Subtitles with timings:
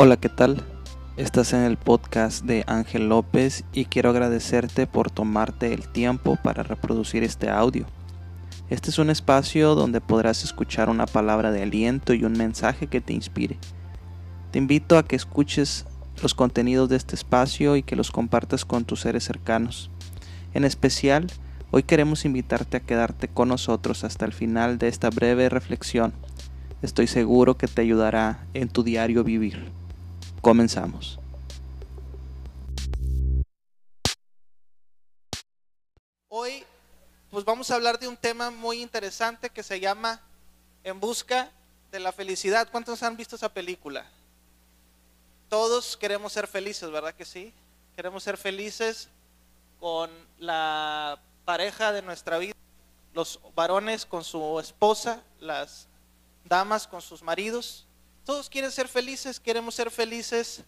[0.00, 0.62] Hola, ¿qué tal?
[1.16, 6.62] Estás en el podcast de Ángel López y quiero agradecerte por tomarte el tiempo para
[6.62, 7.84] reproducir este audio.
[8.70, 13.00] Este es un espacio donde podrás escuchar una palabra de aliento y un mensaje que
[13.00, 13.58] te inspire.
[14.52, 15.84] Te invito a que escuches
[16.22, 19.90] los contenidos de este espacio y que los compartas con tus seres cercanos.
[20.54, 21.26] En especial,
[21.72, 26.12] hoy queremos invitarte a quedarte con nosotros hasta el final de esta breve reflexión.
[26.82, 29.76] Estoy seguro que te ayudará en tu diario vivir.
[30.40, 31.18] Comenzamos.
[36.28, 36.64] Hoy
[37.30, 40.20] pues vamos a hablar de un tema muy interesante que se llama
[40.84, 41.50] En busca
[41.90, 42.68] de la felicidad.
[42.70, 44.06] ¿Cuántos han visto esa película?
[45.48, 47.52] Todos queremos ser felices, ¿verdad que sí?
[47.96, 49.08] Queremos ser felices
[49.80, 52.54] con la pareja de nuestra vida,
[53.12, 55.88] los varones con su esposa, las
[56.44, 57.87] damas con sus maridos.
[58.28, 60.62] Todos quieren ser felices, queremos ser felices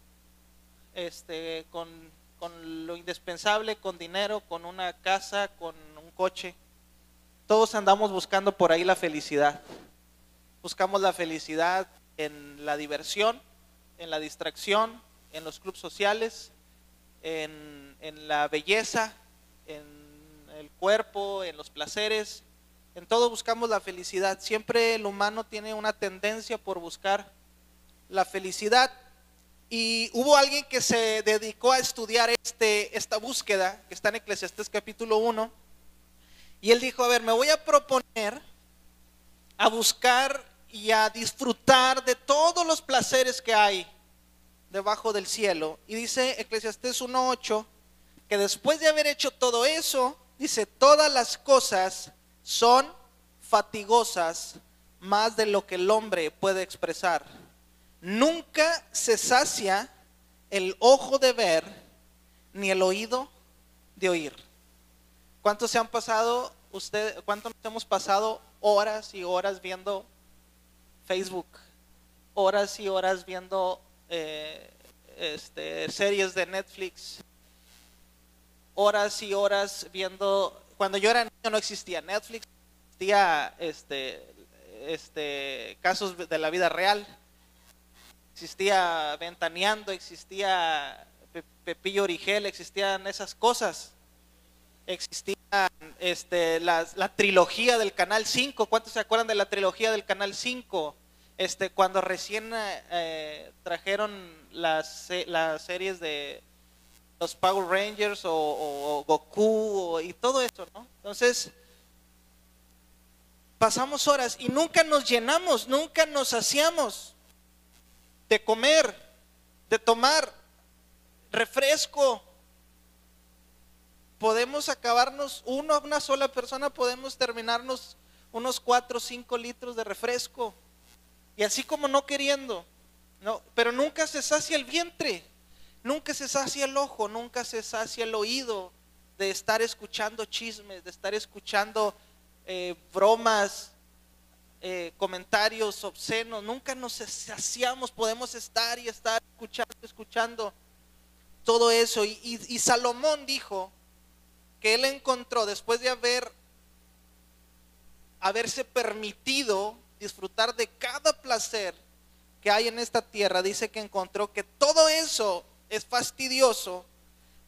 [0.94, 6.54] este, con, con lo indispensable, con dinero, con una casa, con un coche.
[7.46, 9.60] Todos andamos buscando por ahí la felicidad.
[10.62, 11.86] Buscamos la felicidad
[12.16, 13.42] en la diversión,
[13.98, 14.98] en la distracción,
[15.30, 16.52] en los clubes sociales,
[17.22, 19.12] en, en la belleza,
[19.66, 19.84] en
[20.56, 22.42] el cuerpo, en los placeres.
[22.94, 24.40] En todo buscamos la felicidad.
[24.40, 27.38] Siempre el humano tiene una tendencia por buscar
[28.10, 28.92] la felicidad.
[29.68, 34.68] Y hubo alguien que se dedicó a estudiar este, esta búsqueda, que está en Eclesiastés
[34.68, 35.50] capítulo 1,
[36.60, 38.42] y él dijo, a ver, me voy a proponer
[39.56, 43.86] a buscar y a disfrutar de todos los placeres que hay
[44.70, 45.78] debajo del cielo.
[45.86, 47.64] Y dice Eclesiastés 1.8,
[48.28, 52.92] que después de haber hecho todo eso, dice, todas las cosas son
[53.40, 54.56] fatigosas
[54.98, 57.39] más de lo que el hombre puede expresar
[58.00, 59.88] Nunca se sacia
[60.50, 61.64] el ojo de ver
[62.52, 63.28] ni el oído
[63.96, 64.34] de oír.
[65.42, 70.06] ¿Cuántos se han pasado, usted, cuántos hemos pasado horas y horas viendo
[71.06, 71.46] Facebook?
[72.34, 74.70] Horas y horas viendo eh,
[75.18, 77.18] este, series de Netflix.
[78.74, 82.46] Horas y horas viendo, cuando yo era niño no existía Netflix,
[82.88, 84.24] existía este,
[84.86, 87.06] este, casos de la vida real
[88.40, 91.06] existía Ventaneando, existía
[91.62, 93.92] Pepillo Origel, existían esas cosas.
[94.86, 95.36] Existía
[95.98, 98.64] este, la, trilogía del Canal 5.
[98.66, 100.96] ¿Cuántos se acuerdan de la trilogía del Canal 5?
[101.36, 106.42] Este, cuando recién eh, trajeron las, las series de
[107.20, 110.86] los Power Rangers o, Goku y todo eso, ¿no?
[110.96, 111.50] Entonces,
[113.58, 117.14] pasamos horas y nunca nos llenamos, nunca nos saciamos
[118.30, 118.94] de comer,
[119.68, 120.32] de tomar
[121.32, 122.22] refresco.
[124.18, 127.96] Podemos acabarnos, uno, una sola persona, podemos terminarnos
[128.32, 130.54] unos cuatro o cinco litros de refresco.
[131.36, 132.64] Y así como no queriendo,
[133.20, 135.24] no, pero nunca se sacia el vientre,
[135.82, 138.72] nunca se sacia el ojo, nunca se sacia el oído
[139.18, 141.94] de estar escuchando chismes, de estar escuchando
[142.46, 143.69] eh, bromas,
[144.60, 150.52] eh, comentarios obscenos, nunca nos saciamos, podemos estar y estar escuchando, escuchando
[151.44, 152.04] todo eso.
[152.04, 153.72] Y, y Salomón dijo
[154.60, 156.30] que él encontró, después de haber
[158.20, 161.74] haberse permitido disfrutar de cada placer
[162.42, 166.84] que hay en esta tierra, dice que encontró que todo eso es fastidioso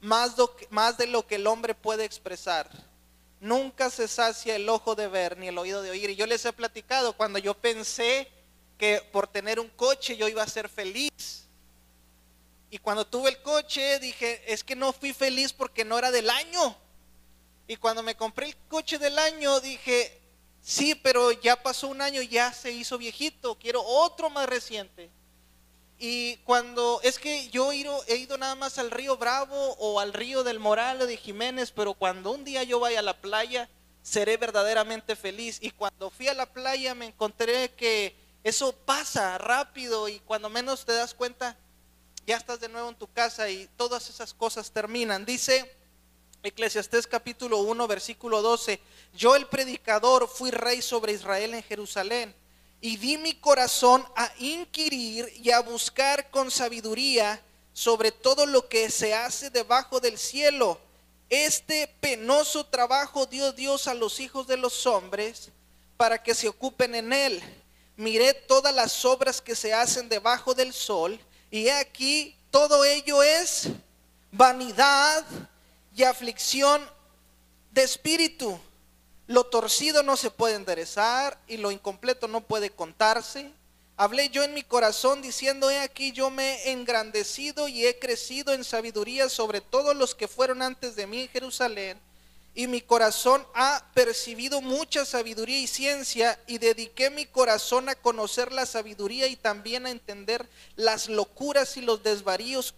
[0.00, 0.34] más,
[0.70, 2.68] más de lo que el hombre puede expresar.
[3.42, 6.10] Nunca se sacia el ojo de ver ni el oído de oír.
[6.10, 8.30] Y yo les he platicado cuando yo pensé
[8.78, 11.48] que por tener un coche yo iba a ser feliz.
[12.70, 16.30] Y cuando tuve el coche dije, es que no fui feliz porque no era del
[16.30, 16.76] año.
[17.66, 20.20] Y cuando me compré el coche del año dije,
[20.60, 25.10] sí, pero ya pasó un año, ya se hizo viejito, quiero otro más reciente.
[26.04, 30.00] Y cuando es que yo he ido, he ido, nada más al río Bravo o
[30.00, 33.20] al río del Moral o de Jiménez, pero cuando un día yo vaya a la
[33.20, 33.68] playa,
[34.02, 35.58] seré verdaderamente feliz.
[35.60, 40.84] Y cuando fui a la playa me encontré que eso pasa rápido y cuando menos
[40.84, 41.56] te das cuenta,
[42.26, 45.24] ya estás de nuevo en tu casa y todas esas cosas terminan.
[45.24, 45.72] Dice
[46.42, 48.80] Eclesiastés capítulo 1, versículo 12,
[49.14, 52.41] yo el predicador fui rey sobre Israel en Jerusalén
[52.84, 57.40] y di mi corazón a inquirir y a buscar con sabiduría
[57.72, 60.80] sobre todo lo que se hace debajo del cielo.
[61.30, 65.50] Este penoso trabajo dio Dios a los hijos de los hombres
[65.96, 67.40] para que se ocupen en él.
[67.96, 71.20] Miré todas las obras que se hacen debajo del sol
[71.52, 73.68] Y he aquí, todo ello es
[74.32, 75.24] vanidad
[75.94, 76.82] y aflicción
[77.70, 78.58] de espíritu.
[79.32, 83.50] Lo torcido no se puede enderezar y lo incompleto no puede contarse.
[83.96, 88.52] Hablé yo en mi corazón diciendo, he aquí yo me he engrandecido y he crecido
[88.52, 91.98] en sabiduría sobre todos los que fueron antes de mí en Jerusalén.
[92.54, 98.52] Y mi corazón ha percibido mucha sabiduría y ciencia y dediqué mi corazón a conocer
[98.52, 100.46] la sabiduría y también a entender
[100.76, 102.74] las locuras y los desvaríos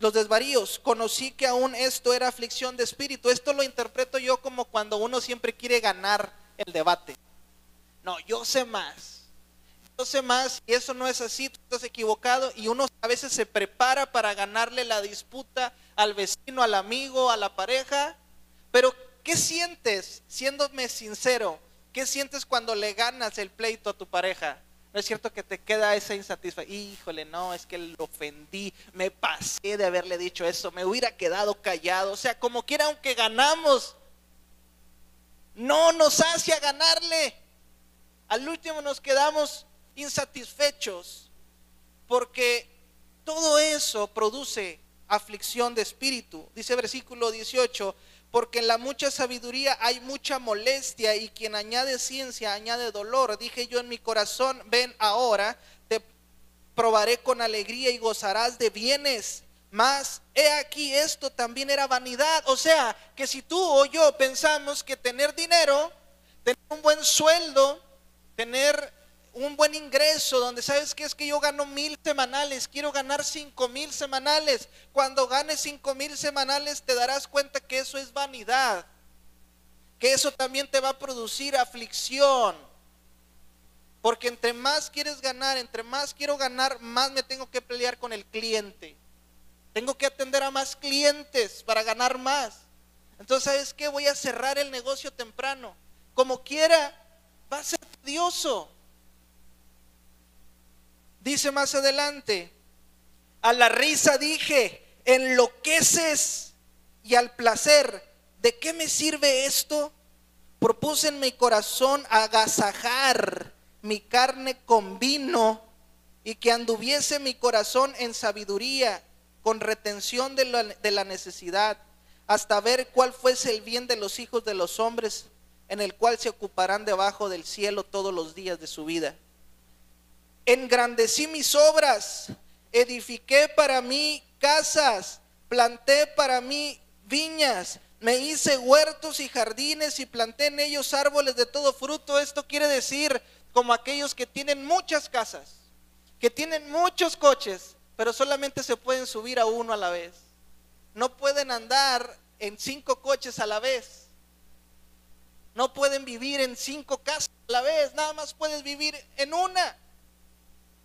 [0.00, 3.30] los desvaríos, conocí que aún esto era aflicción de espíritu.
[3.30, 7.16] Esto lo interpreto yo como cuando uno siempre quiere ganar el debate.
[8.02, 9.22] No, yo sé más.
[9.96, 13.32] Yo sé más y eso no es así, tú estás equivocado y uno a veces
[13.32, 18.16] se prepara para ganarle la disputa al vecino, al amigo, a la pareja.
[18.72, 18.92] Pero,
[19.22, 21.60] ¿qué sientes, siéndome sincero?
[21.92, 24.58] ¿Qué sientes cuando le ganas el pleito a tu pareja?
[24.94, 26.78] ¿No es cierto que te queda esa insatisfacción?
[26.78, 31.60] Híjole, no, es que lo ofendí, me pasé de haberle dicho eso, me hubiera quedado
[31.60, 32.12] callado.
[32.12, 33.96] O sea, como quiera, aunque ganamos,
[35.56, 37.34] no nos hace a ganarle.
[38.28, 41.28] Al último nos quedamos insatisfechos
[42.06, 42.68] porque
[43.24, 46.48] todo eso produce aflicción de espíritu.
[46.54, 47.96] Dice versículo 18,
[48.34, 53.38] porque en la mucha sabiduría hay mucha molestia y quien añade ciencia añade dolor.
[53.38, 56.02] Dije yo en mi corazón, ven ahora, te
[56.74, 59.44] probaré con alegría y gozarás de bienes.
[59.70, 62.42] Mas he aquí esto también era vanidad.
[62.48, 65.92] O sea, que si tú o yo pensamos que tener dinero,
[66.42, 67.80] tener un buen sueldo,
[68.34, 68.92] tener
[69.34, 73.68] un buen ingreso, donde sabes que es que yo gano mil semanales, quiero ganar cinco
[73.68, 74.68] mil semanales.
[74.92, 78.86] Cuando ganes cinco mil semanales te darás cuenta que eso es vanidad,
[79.98, 82.56] que eso también te va a producir aflicción.
[84.00, 88.12] Porque entre más quieres ganar, entre más quiero ganar, más me tengo que pelear con
[88.12, 88.96] el cliente.
[89.72, 92.58] Tengo que atender a más clientes para ganar más.
[93.18, 93.88] Entonces, ¿sabes qué?
[93.88, 95.74] Voy a cerrar el negocio temprano.
[96.12, 96.94] Como quiera,
[97.52, 98.70] va a ser tedioso.
[101.24, 102.52] Dice más adelante,
[103.40, 106.52] a la risa dije, enloqueces
[107.02, 108.04] y al placer,
[108.42, 109.90] ¿de qué me sirve esto?
[110.58, 115.62] Propuse en mi corazón agasajar mi carne con vino
[116.24, 119.02] y que anduviese mi corazón en sabiduría,
[119.42, 121.78] con retención de la, de la necesidad,
[122.26, 125.30] hasta ver cuál fuese el bien de los hijos de los hombres,
[125.68, 129.16] en el cual se ocuparán debajo del cielo todos los días de su vida
[130.46, 132.28] engrandecí mis obras,
[132.72, 140.46] edifiqué para mí casas, planté para mí viñas, me hice huertos y jardines y planté
[140.46, 142.18] en ellos árboles de todo fruto.
[142.18, 145.54] Esto quiere decir como aquellos que tienen muchas casas,
[146.20, 150.12] que tienen muchos coches, pero solamente se pueden subir a uno a la vez.
[150.92, 154.08] No pueden andar en cinco coches a la vez.
[155.54, 157.94] No pueden vivir en cinco casas a la vez.
[157.94, 159.78] Nada más puedes vivir en una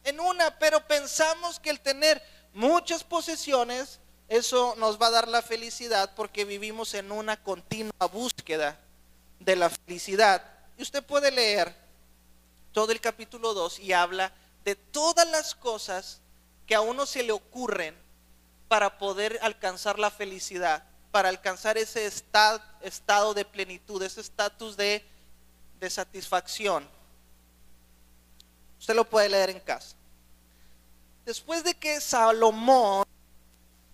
[0.03, 2.21] en una, pero pensamos que el tener
[2.53, 8.79] muchas posesiones, eso nos va a dar la felicidad porque vivimos en una continua búsqueda
[9.39, 10.43] de la felicidad.
[10.77, 11.75] Y usted puede leer
[12.71, 14.31] todo el capítulo 2 y habla
[14.63, 16.21] de todas las cosas
[16.67, 17.95] que a uno se le ocurren
[18.67, 25.03] para poder alcanzar la felicidad, para alcanzar ese estado, de plenitud, ese estatus de,
[25.79, 26.87] de satisfacción.
[28.79, 29.95] Usted lo puede leer en casa.
[31.25, 33.05] Después de que Salomón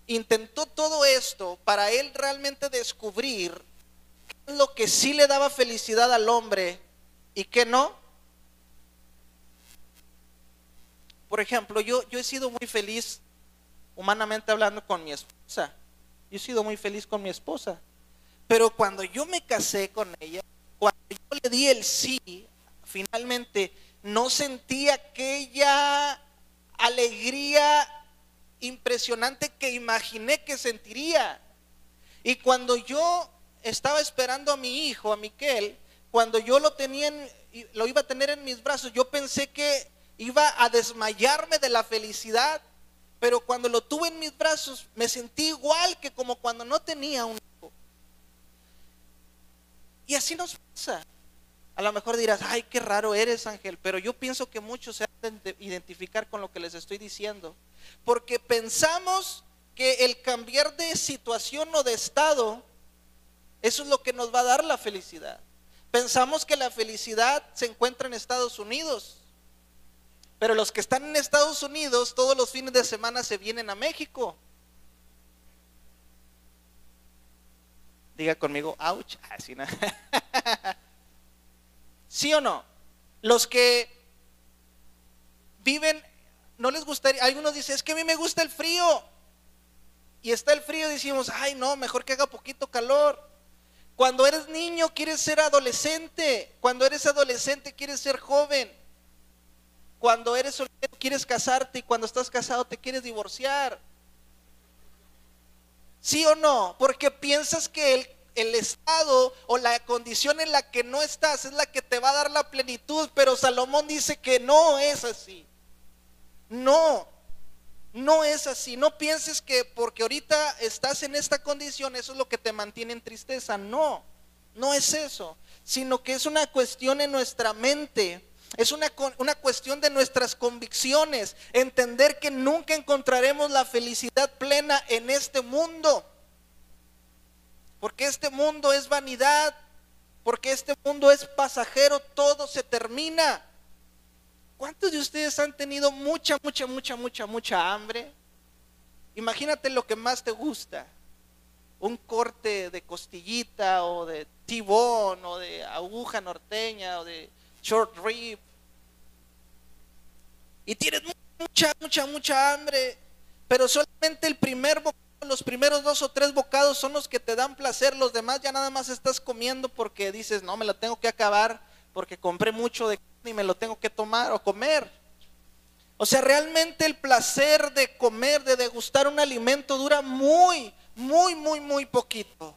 [0.06, 3.62] intentó todo esto para él realmente descubrir
[4.46, 6.80] lo que sí le daba felicidad al hombre
[7.34, 7.92] y qué no.
[11.28, 13.20] Por ejemplo, yo, yo he sido muy feliz,
[13.96, 15.74] humanamente hablando, con mi esposa.
[16.30, 17.80] Yo he sido muy feliz con mi esposa.
[18.46, 20.40] Pero cuando yo me casé con ella,
[20.78, 22.46] cuando yo le di el sí,
[22.84, 23.72] finalmente
[24.04, 26.20] no sentía aquella
[26.78, 27.88] alegría
[28.60, 31.40] impresionante que imaginé que sentiría.
[32.22, 33.30] Y cuando yo
[33.62, 35.76] estaba esperando a mi hijo, a Miquel,
[36.10, 37.12] cuando yo lo tenía,
[37.74, 41.84] lo iba a tener en mis brazos, yo pensé que iba a desmayarme de la
[41.84, 42.60] felicidad,
[43.20, 47.24] pero cuando lo tuve en mis brazos me sentí igual que como cuando no tenía
[47.24, 47.72] un hijo.
[50.06, 51.02] Y así nos pasa.
[51.74, 55.02] A lo mejor dirás, ay, qué raro eres, Ángel, pero yo pienso que muchos
[55.58, 57.54] identificar con lo que les estoy diciendo.
[58.04, 62.62] Porque pensamos que el cambiar de situación o de estado,
[63.62, 65.40] eso es lo que nos va a dar la felicidad.
[65.90, 69.18] Pensamos que la felicidad se encuentra en Estados Unidos.
[70.38, 73.74] Pero los que están en Estados Unidos, todos los fines de semana se vienen a
[73.74, 74.36] México.
[78.16, 79.16] Diga conmigo, ouch.
[79.30, 79.56] Así.
[82.08, 82.64] ¿Sí o no?
[83.22, 83.95] Los que
[85.66, 86.02] viven,
[86.56, 89.02] no les gustaría, algunos dicen, es que a mí me gusta el frío.
[90.22, 93.20] Y está el frío, decimos, ay no, mejor que haga poquito calor.
[93.96, 96.54] Cuando eres niño quieres ser adolescente.
[96.60, 98.70] Cuando eres adolescente quieres ser joven.
[99.98, 103.78] Cuando eres soltero quieres casarte y cuando estás casado te quieres divorciar.
[106.00, 106.76] ¿Sí o no?
[106.78, 111.52] Porque piensas que el, el, estado o la condición en la que no estás es
[111.52, 115.46] la que te va a dar la plenitud, pero Salomón dice que no es así.
[116.48, 117.08] No,
[117.92, 118.76] no es así.
[118.76, 122.92] No pienses que porque ahorita estás en esta condición, eso es lo que te mantiene
[122.92, 123.58] en tristeza.
[123.58, 124.04] No,
[124.54, 125.36] no es eso.
[125.64, 128.22] Sino que es una cuestión en nuestra mente.
[128.56, 131.36] Es una, una cuestión de nuestras convicciones.
[131.52, 136.04] Entender que nunca encontraremos la felicidad plena en este mundo.
[137.80, 139.54] Porque este mundo es vanidad.
[140.22, 141.98] Porque este mundo es pasajero.
[141.98, 143.44] Todo se termina.
[144.56, 148.10] ¿Cuántos de ustedes han tenido mucha, mucha, mucha, mucha, mucha hambre?
[149.14, 150.86] Imagínate lo que más te gusta.
[151.78, 157.28] Un corte de costillita o de tibón o de aguja norteña o de
[157.62, 158.38] short rib.
[160.64, 161.02] Y tienes
[161.38, 162.96] mucha, mucha, mucha hambre.
[163.48, 167.36] Pero solamente el primer bocado, los primeros dos o tres bocados son los que te
[167.36, 167.94] dan placer.
[167.94, 171.60] Los demás ya nada más estás comiendo porque dices, no, me la tengo que acabar
[171.96, 174.86] porque compré mucho de y me lo tengo que tomar o comer.
[175.96, 181.58] O sea, realmente el placer de comer, de degustar un alimento dura muy, muy, muy,
[181.58, 182.54] muy poquito.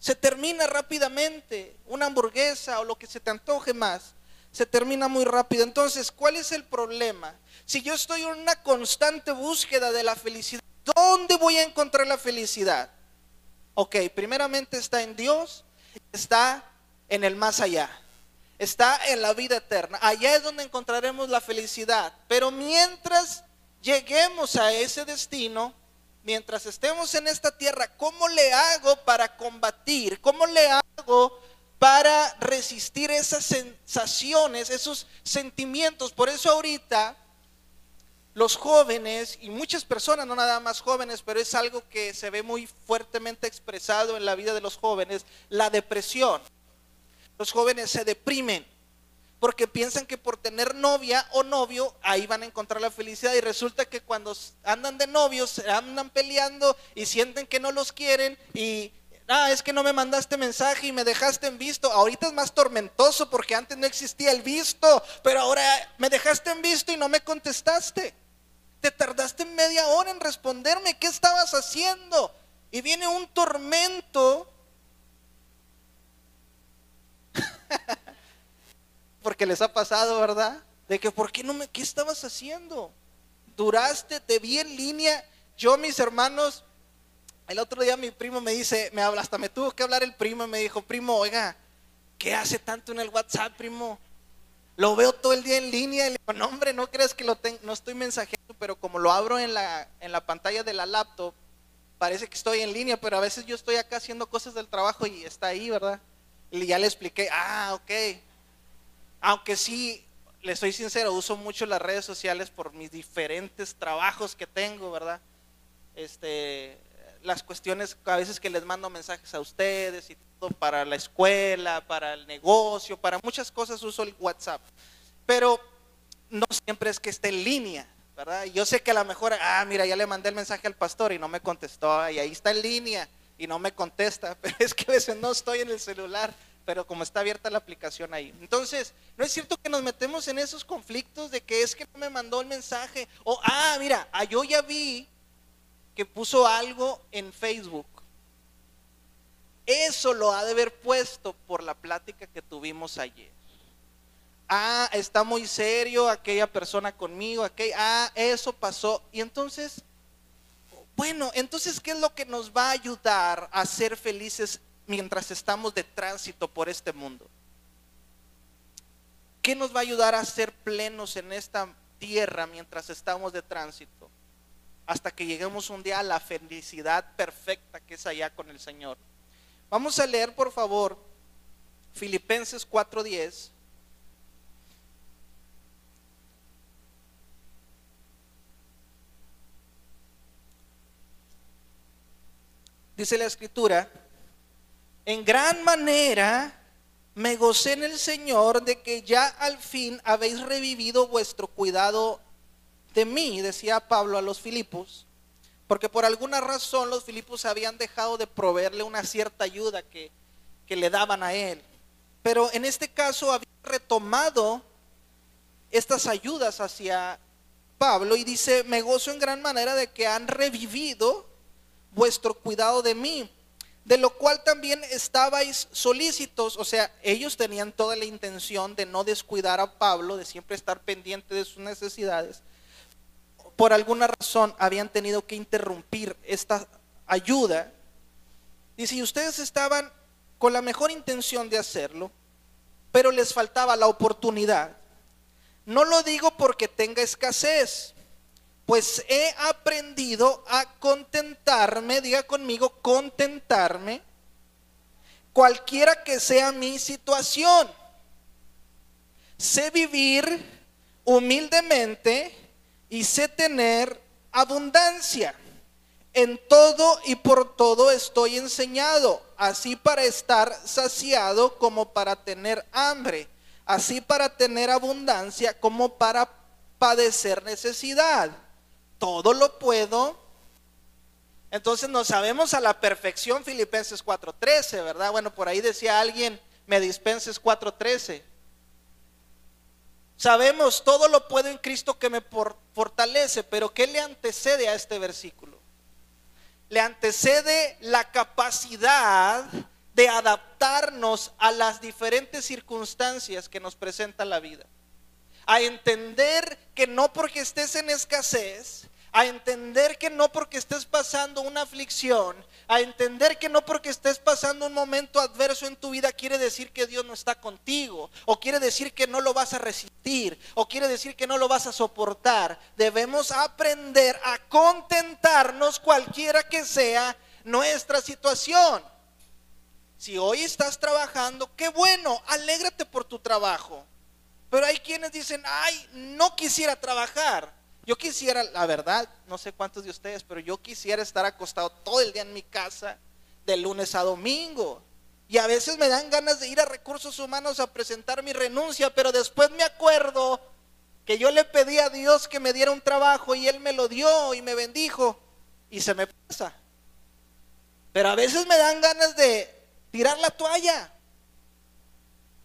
[0.00, 1.76] Se termina rápidamente.
[1.86, 4.14] Una hamburguesa o lo que se te antoje más,
[4.50, 5.62] se termina muy rápido.
[5.62, 7.36] Entonces, ¿cuál es el problema?
[7.64, 12.18] Si yo estoy en una constante búsqueda de la felicidad, ¿dónde voy a encontrar la
[12.18, 12.90] felicidad?
[13.74, 15.64] Ok, primeramente está en Dios,
[16.12, 16.64] está
[17.08, 17.99] en el más allá
[18.60, 19.98] está en la vida eterna.
[20.02, 22.12] Allá es donde encontraremos la felicidad.
[22.28, 23.42] Pero mientras
[23.80, 25.74] lleguemos a ese destino,
[26.22, 30.20] mientras estemos en esta tierra, ¿cómo le hago para combatir?
[30.20, 31.40] ¿Cómo le hago
[31.78, 36.12] para resistir esas sensaciones, esos sentimientos?
[36.12, 37.16] Por eso ahorita
[38.34, 42.42] los jóvenes y muchas personas, no nada más jóvenes, pero es algo que se ve
[42.42, 46.42] muy fuertemente expresado en la vida de los jóvenes, la depresión.
[47.40, 48.66] Los jóvenes se deprimen
[49.38, 53.40] porque piensan que por tener novia o novio ahí van a encontrar la felicidad y
[53.40, 58.92] resulta que cuando andan de novios andan peleando y sienten que no los quieren y
[59.26, 61.90] ah, es que no me mandaste mensaje y me dejaste en visto.
[61.90, 65.64] Ahorita es más tormentoso porque antes no existía el visto, pero ahora
[65.96, 68.12] me dejaste en visto y no me contestaste.
[68.82, 72.34] Te tardaste media hora en responderme, ¿qué estabas haciendo?
[72.70, 74.46] Y viene un tormento
[79.22, 80.62] Porque les ha pasado, ¿verdad?
[80.88, 82.90] De que, ¿por qué no me, qué estabas haciendo?
[83.56, 85.24] Duraste, te vi en línea.
[85.56, 86.64] Yo, mis hermanos,
[87.48, 90.14] el otro día mi primo me dice, me habla, hasta me tuvo que hablar el
[90.14, 91.56] primo y me dijo, primo, oiga,
[92.16, 93.98] ¿qué hace tanto en el WhatsApp, primo?
[94.76, 97.24] Lo veo todo el día en línea y le digo, no hombre, no creas que
[97.24, 100.72] lo tengo, no estoy mensajeando, pero como lo abro en la, en la pantalla de
[100.72, 101.34] la laptop,
[101.98, 105.06] parece que estoy en línea, pero a veces yo estoy acá haciendo cosas del trabajo
[105.06, 106.00] y está ahí, ¿verdad?
[106.50, 108.18] Ya le expliqué, ah, ok.
[109.20, 110.04] Aunque sí,
[110.42, 115.20] le soy sincero, uso mucho las redes sociales por mis diferentes trabajos que tengo, ¿verdad?
[115.94, 116.78] Este,
[117.22, 121.86] las cuestiones a veces que les mando mensajes a ustedes y todo para la escuela,
[121.86, 124.60] para el negocio, para muchas cosas uso el WhatsApp.
[125.26, 125.60] Pero
[126.30, 128.44] no siempre es que esté en línea, ¿verdad?
[128.46, 131.12] Yo sé que a lo mejor, ah, mira, ya le mandé el mensaje al pastor
[131.12, 133.08] y no me contestó, y ahí está en línea
[133.40, 136.32] y no me contesta, pero es que a veces no estoy en el celular,
[136.66, 138.34] pero como está abierta la aplicación ahí.
[138.38, 141.98] Entonces, no es cierto que nos metemos en esos conflictos de que es que no
[141.98, 145.08] me mandó el mensaje, o, ah, mira, ah, yo ya vi
[145.96, 147.86] que puso algo en Facebook.
[149.64, 153.30] Eso lo ha de haber puesto por la plática que tuvimos ayer.
[154.48, 159.02] Ah, está muy serio aquella persona conmigo, aquella, ah, eso pasó.
[159.12, 159.82] Y entonces
[161.00, 165.74] bueno, entonces, ¿qué es lo que nos va a ayudar a ser felices mientras estamos
[165.74, 167.26] de tránsito por este mundo?
[169.40, 174.10] ¿Qué nos va a ayudar a ser plenos en esta tierra mientras estamos de tránsito?
[174.84, 178.98] Hasta que lleguemos un día a la felicidad perfecta que es allá con el Señor.
[179.70, 180.98] Vamos a leer, por favor,
[181.94, 183.52] Filipenses 4:10.
[193.00, 193.90] Dice la escritura,
[195.06, 196.54] en gran manera
[197.14, 202.20] me gocé en el Señor de que ya al fin habéis revivido vuestro cuidado
[202.92, 205.06] de mí, decía Pablo a los Filipos,
[205.66, 210.10] porque por alguna razón los Filipos habían dejado de proveerle una cierta ayuda que,
[210.66, 211.62] que le daban a él.
[212.22, 214.60] Pero en este caso había retomado
[215.70, 217.18] estas ayudas hacia
[217.78, 221.29] Pablo y dice, me gozo en gran manera de que han revivido
[221.92, 223.30] vuestro cuidado de mí,
[223.84, 229.04] de lo cual también estabais solícitos, o sea, ellos tenían toda la intención de no
[229.04, 232.42] descuidar a Pablo, de siempre estar pendiente de sus necesidades.
[233.56, 236.66] Por alguna razón habían tenido que interrumpir esta
[237.06, 237.72] ayuda.
[238.76, 239.92] Y ustedes estaban
[240.38, 242.10] con la mejor intención de hacerlo,
[242.92, 244.76] pero les faltaba la oportunidad.
[245.66, 247.94] No lo digo porque tenga escasez,
[248.70, 254.00] pues he aprendido a contentarme, diga conmigo, contentarme,
[255.32, 257.68] cualquiera que sea mi situación.
[259.36, 260.24] Sé vivir
[261.02, 262.32] humildemente
[262.88, 264.00] y sé tener
[264.30, 265.34] abundancia.
[266.12, 273.26] En todo y por todo estoy enseñado, así para estar saciado como para tener hambre,
[273.66, 276.30] así para tener abundancia como para
[276.78, 278.30] padecer necesidad
[279.00, 280.16] todo lo puedo.
[281.50, 285.10] Entonces nos sabemos a la perfección Filipenses 4:13, ¿verdad?
[285.10, 288.22] Bueno, por ahí decía alguien, me dispenses 4:13.
[290.16, 292.22] Sabemos, todo lo puedo en Cristo que me
[292.74, 295.58] fortalece, pero ¿qué le antecede a este versículo?
[296.68, 299.46] Le antecede la capacidad
[299.94, 304.66] de adaptarnos a las diferentes circunstancias que nos presenta la vida.
[305.46, 311.40] A entender que no porque estés en escasez, a entender que no porque estés pasando
[311.40, 312.36] una aflicción,
[312.68, 316.70] a entender que no porque estés pasando un momento adverso en tu vida quiere decir
[316.70, 320.68] que Dios no está contigo, o quiere decir que no lo vas a resistir, o
[320.68, 322.58] quiere decir que no lo vas a soportar.
[322.76, 328.84] Debemos aprender a contentarnos cualquiera que sea nuestra situación.
[329.98, 333.84] Si hoy estás trabajando, qué bueno, alégrate por tu trabajo.
[334.48, 337.59] Pero hay quienes dicen, ay, no quisiera trabajar.
[337.90, 342.00] Yo quisiera, la verdad, no sé cuántos de ustedes, pero yo quisiera estar acostado todo
[342.00, 342.96] el día en mi casa,
[343.44, 344.80] de lunes a domingo.
[345.26, 348.94] Y a veces me dan ganas de ir a recursos humanos a presentar mi renuncia,
[348.94, 350.40] pero después me acuerdo
[351.04, 353.88] que yo le pedí a Dios que me diera un trabajo y Él me lo
[353.88, 355.18] dio y me bendijo
[355.68, 356.54] y se me pasa.
[357.92, 359.52] Pero a veces me dan ganas de
[359.90, 360.92] tirar la toalla.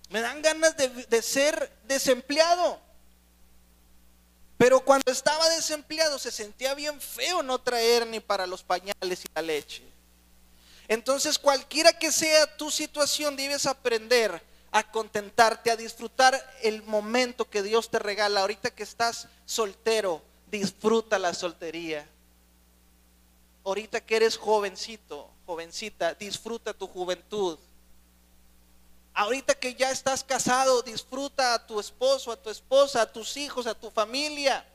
[0.10, 2.84] Me dan ganas de, de ser desempleado.
[4.58, 9.28] Pero cuando estaba desempleado se sentía bien feo no traer ni para los pañales y
[9.36, 9.84] la leche.
[10.88, 14.42] Entonces cualquiera que sea tu situación debes aprender
[14.72, 18.42] a contentarte, a disfrutar el momento que Dios te regala.
[18.42, 22.08] Ahorita que estás soltero, disfruta la soltería.
[23.64, 27.58] Ahorita que eres jovencito, jovencita, disfruta tu juventud.
[29.18, 33.66] Ahorita que ya estás casado, disfruta a tu esposo, a tu esposa, a tus hijos,
[33.66, 34.68] a tu familia.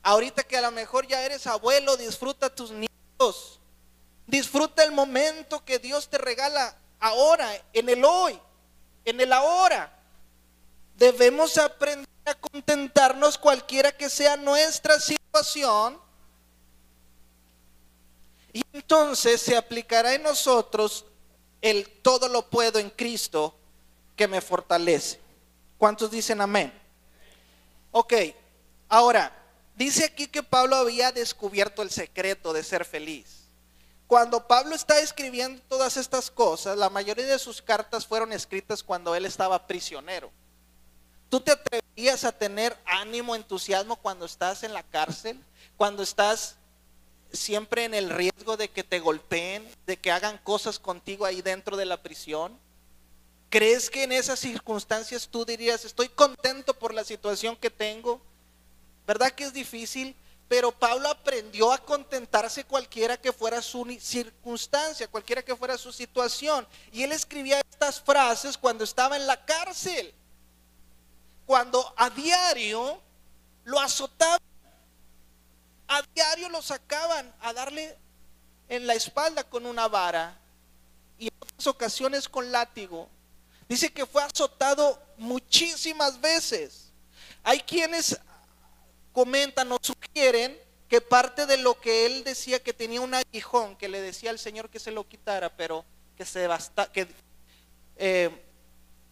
[0.00, 3.58] Ahorita que a lo mejor ya eres abuelo, disfruta a tus nietos.
[4.28, 8.40] Disfruta el momento que Dios te regala ahora, en el hoy,
[9.04, 9.92] en el ahora.
[10.96, 16.00] Debemos aprender a contentarnos cualquiera que sea nuestra situación.
[18.52, 21.06] Y entonces se aplicará en nosotros
[21.62, 23.56] el todo lo puedo en Cristo
[24.16, 25.20] que me fortalece.
[25.78, 26.72] ¿Cuántos dicen amén?
[27.92, 28.12] Ok,
[28.88, 29.32] ahora,
[29.76, 33.42] dice aquí que Pablo había descubierto el secreto de ser feliz.
[34.06, 39.14] Cuando Pablo está escribiendo todas estas cosas, la mayoría de sus cartas fueron escritas cuando
[39.14, 40.30] él estaba prisionero.
[41.30, 45.42] ¿Tú te atrevías a tener ánimo, entusiasmo cuando estás en la cárcel?
[45.78, 46.56] Cuando estás
[47.32, 51.76] siempre en el riesgo de que te golpeen, de que hagan cosas contigo ahí dentro
[51.76, 52.58] de la prisión?
[53.50, 58.20] ¿Crees que en esas circunstancias tú dirías, estoy contento por la situación que tengo?
[59.06, 60.16] ¿Verdad que es difícil?
[60.48, 66.66] Pero Pablo aprendió a contentarse cualquiera que fuera su circunstancia, cualquiera que fuera su situación.
[66.92, 70.14] Y él escribía estas frases cuando estaba en la cárcel,
[71.46, 73.00] cuando a diario
[73.64, 74.38] lo azotaba
[75.92, 77.98] a diario lo sacaban a darle
[78.68, 80.38] en la espalda con una vara
[81.18, 83.10] y en otras ocasiones con látigo.
[83.68, 86.92] Dice que fue azotado muchísimas veces.
[87.42, 88.18] Hay quienes
[89.12, 93.88] comentan o sugieren que parte de lo que él decía que tenía un aguijón, que
[93.88, 95.84] le decía al Señor que se lo quitara, pero
[96.16, 97.06] que se basta, que,
[97.96, 98.30] eh,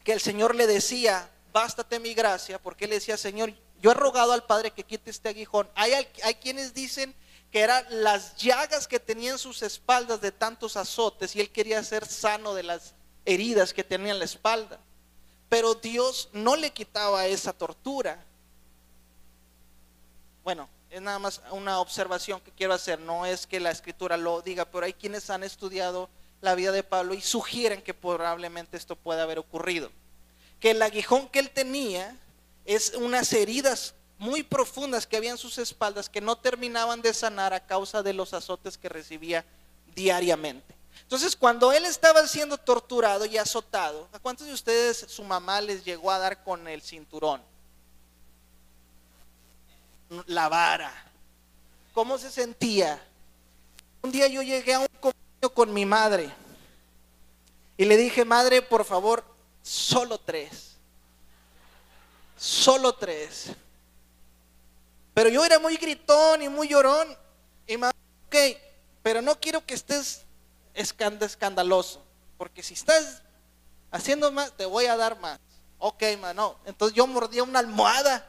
[0.02, 4.32] que el Señor le decía, bástate mi gracia, porque él decía, Señor, yo he rogado
[4.32, 5.68] al Padre que quite este aguijón.
[5.74, 7.14] Hay, hay quienes dicen
[7.50, 11.82] que eran las llagas que tenía en sus espaldas de tantos azotes y él quería
[11.82, 14.78] ser sano de las heridas que tenía en la espalda.
[15.48, 18.24] Pero Dios no le quitaba esa tortura.
[20.44, 24.42] Bueno, es nada más una observación que quiero hacer, no es que la escritura lo
[24.42, 26.08] diga, pero hay quienes han estudiado
[26.40, 29.90] la vida de Pablo y sugieren que probablemente esto pueda haber ocurrido.
[30.58, 32.16] Que el aguijón que él tenía
[32.74, 37.52] es unas heridas muy profundas que había en sus espaldas que no terminaban de sanar
[37.52, 39.44] a causa de los azotes que recibía
[39.96, 40.76] diariamente.
[41.02, 45.84] Entonces, cuando él estaba siendo torturado y azotado, ¿a cuántos de ustedes su mamá les
[45.84, 47.42] llegó a dar con el cinturón?
[50.26, 50.92] La vara.
[51.92, 53.02] ¿Cómo se sentía?
[54.02, 56.30] Un día yo llegué a un convenio con mi madre
[57.76, 59.24] y le dije, madre, por favor,
[59.60, 60.69] solo tres.
[62.40, 63.52] Solo tres.
[65.12, 67.14] Pero yo era muy gritón y muy llorón.
[67.66, 68.36] Y me ok,
[69.02, 70.24] pero no quiero que estés
[70.72, 72.02] escandaloso.
[72.38, 73.22] Porque si estás
[73.90, 75.38] haciendo más, te voy a dar más.
[75.78, 76.56] Ok, mano.
[76.64, 78.26] Entonces yo mordía una almohada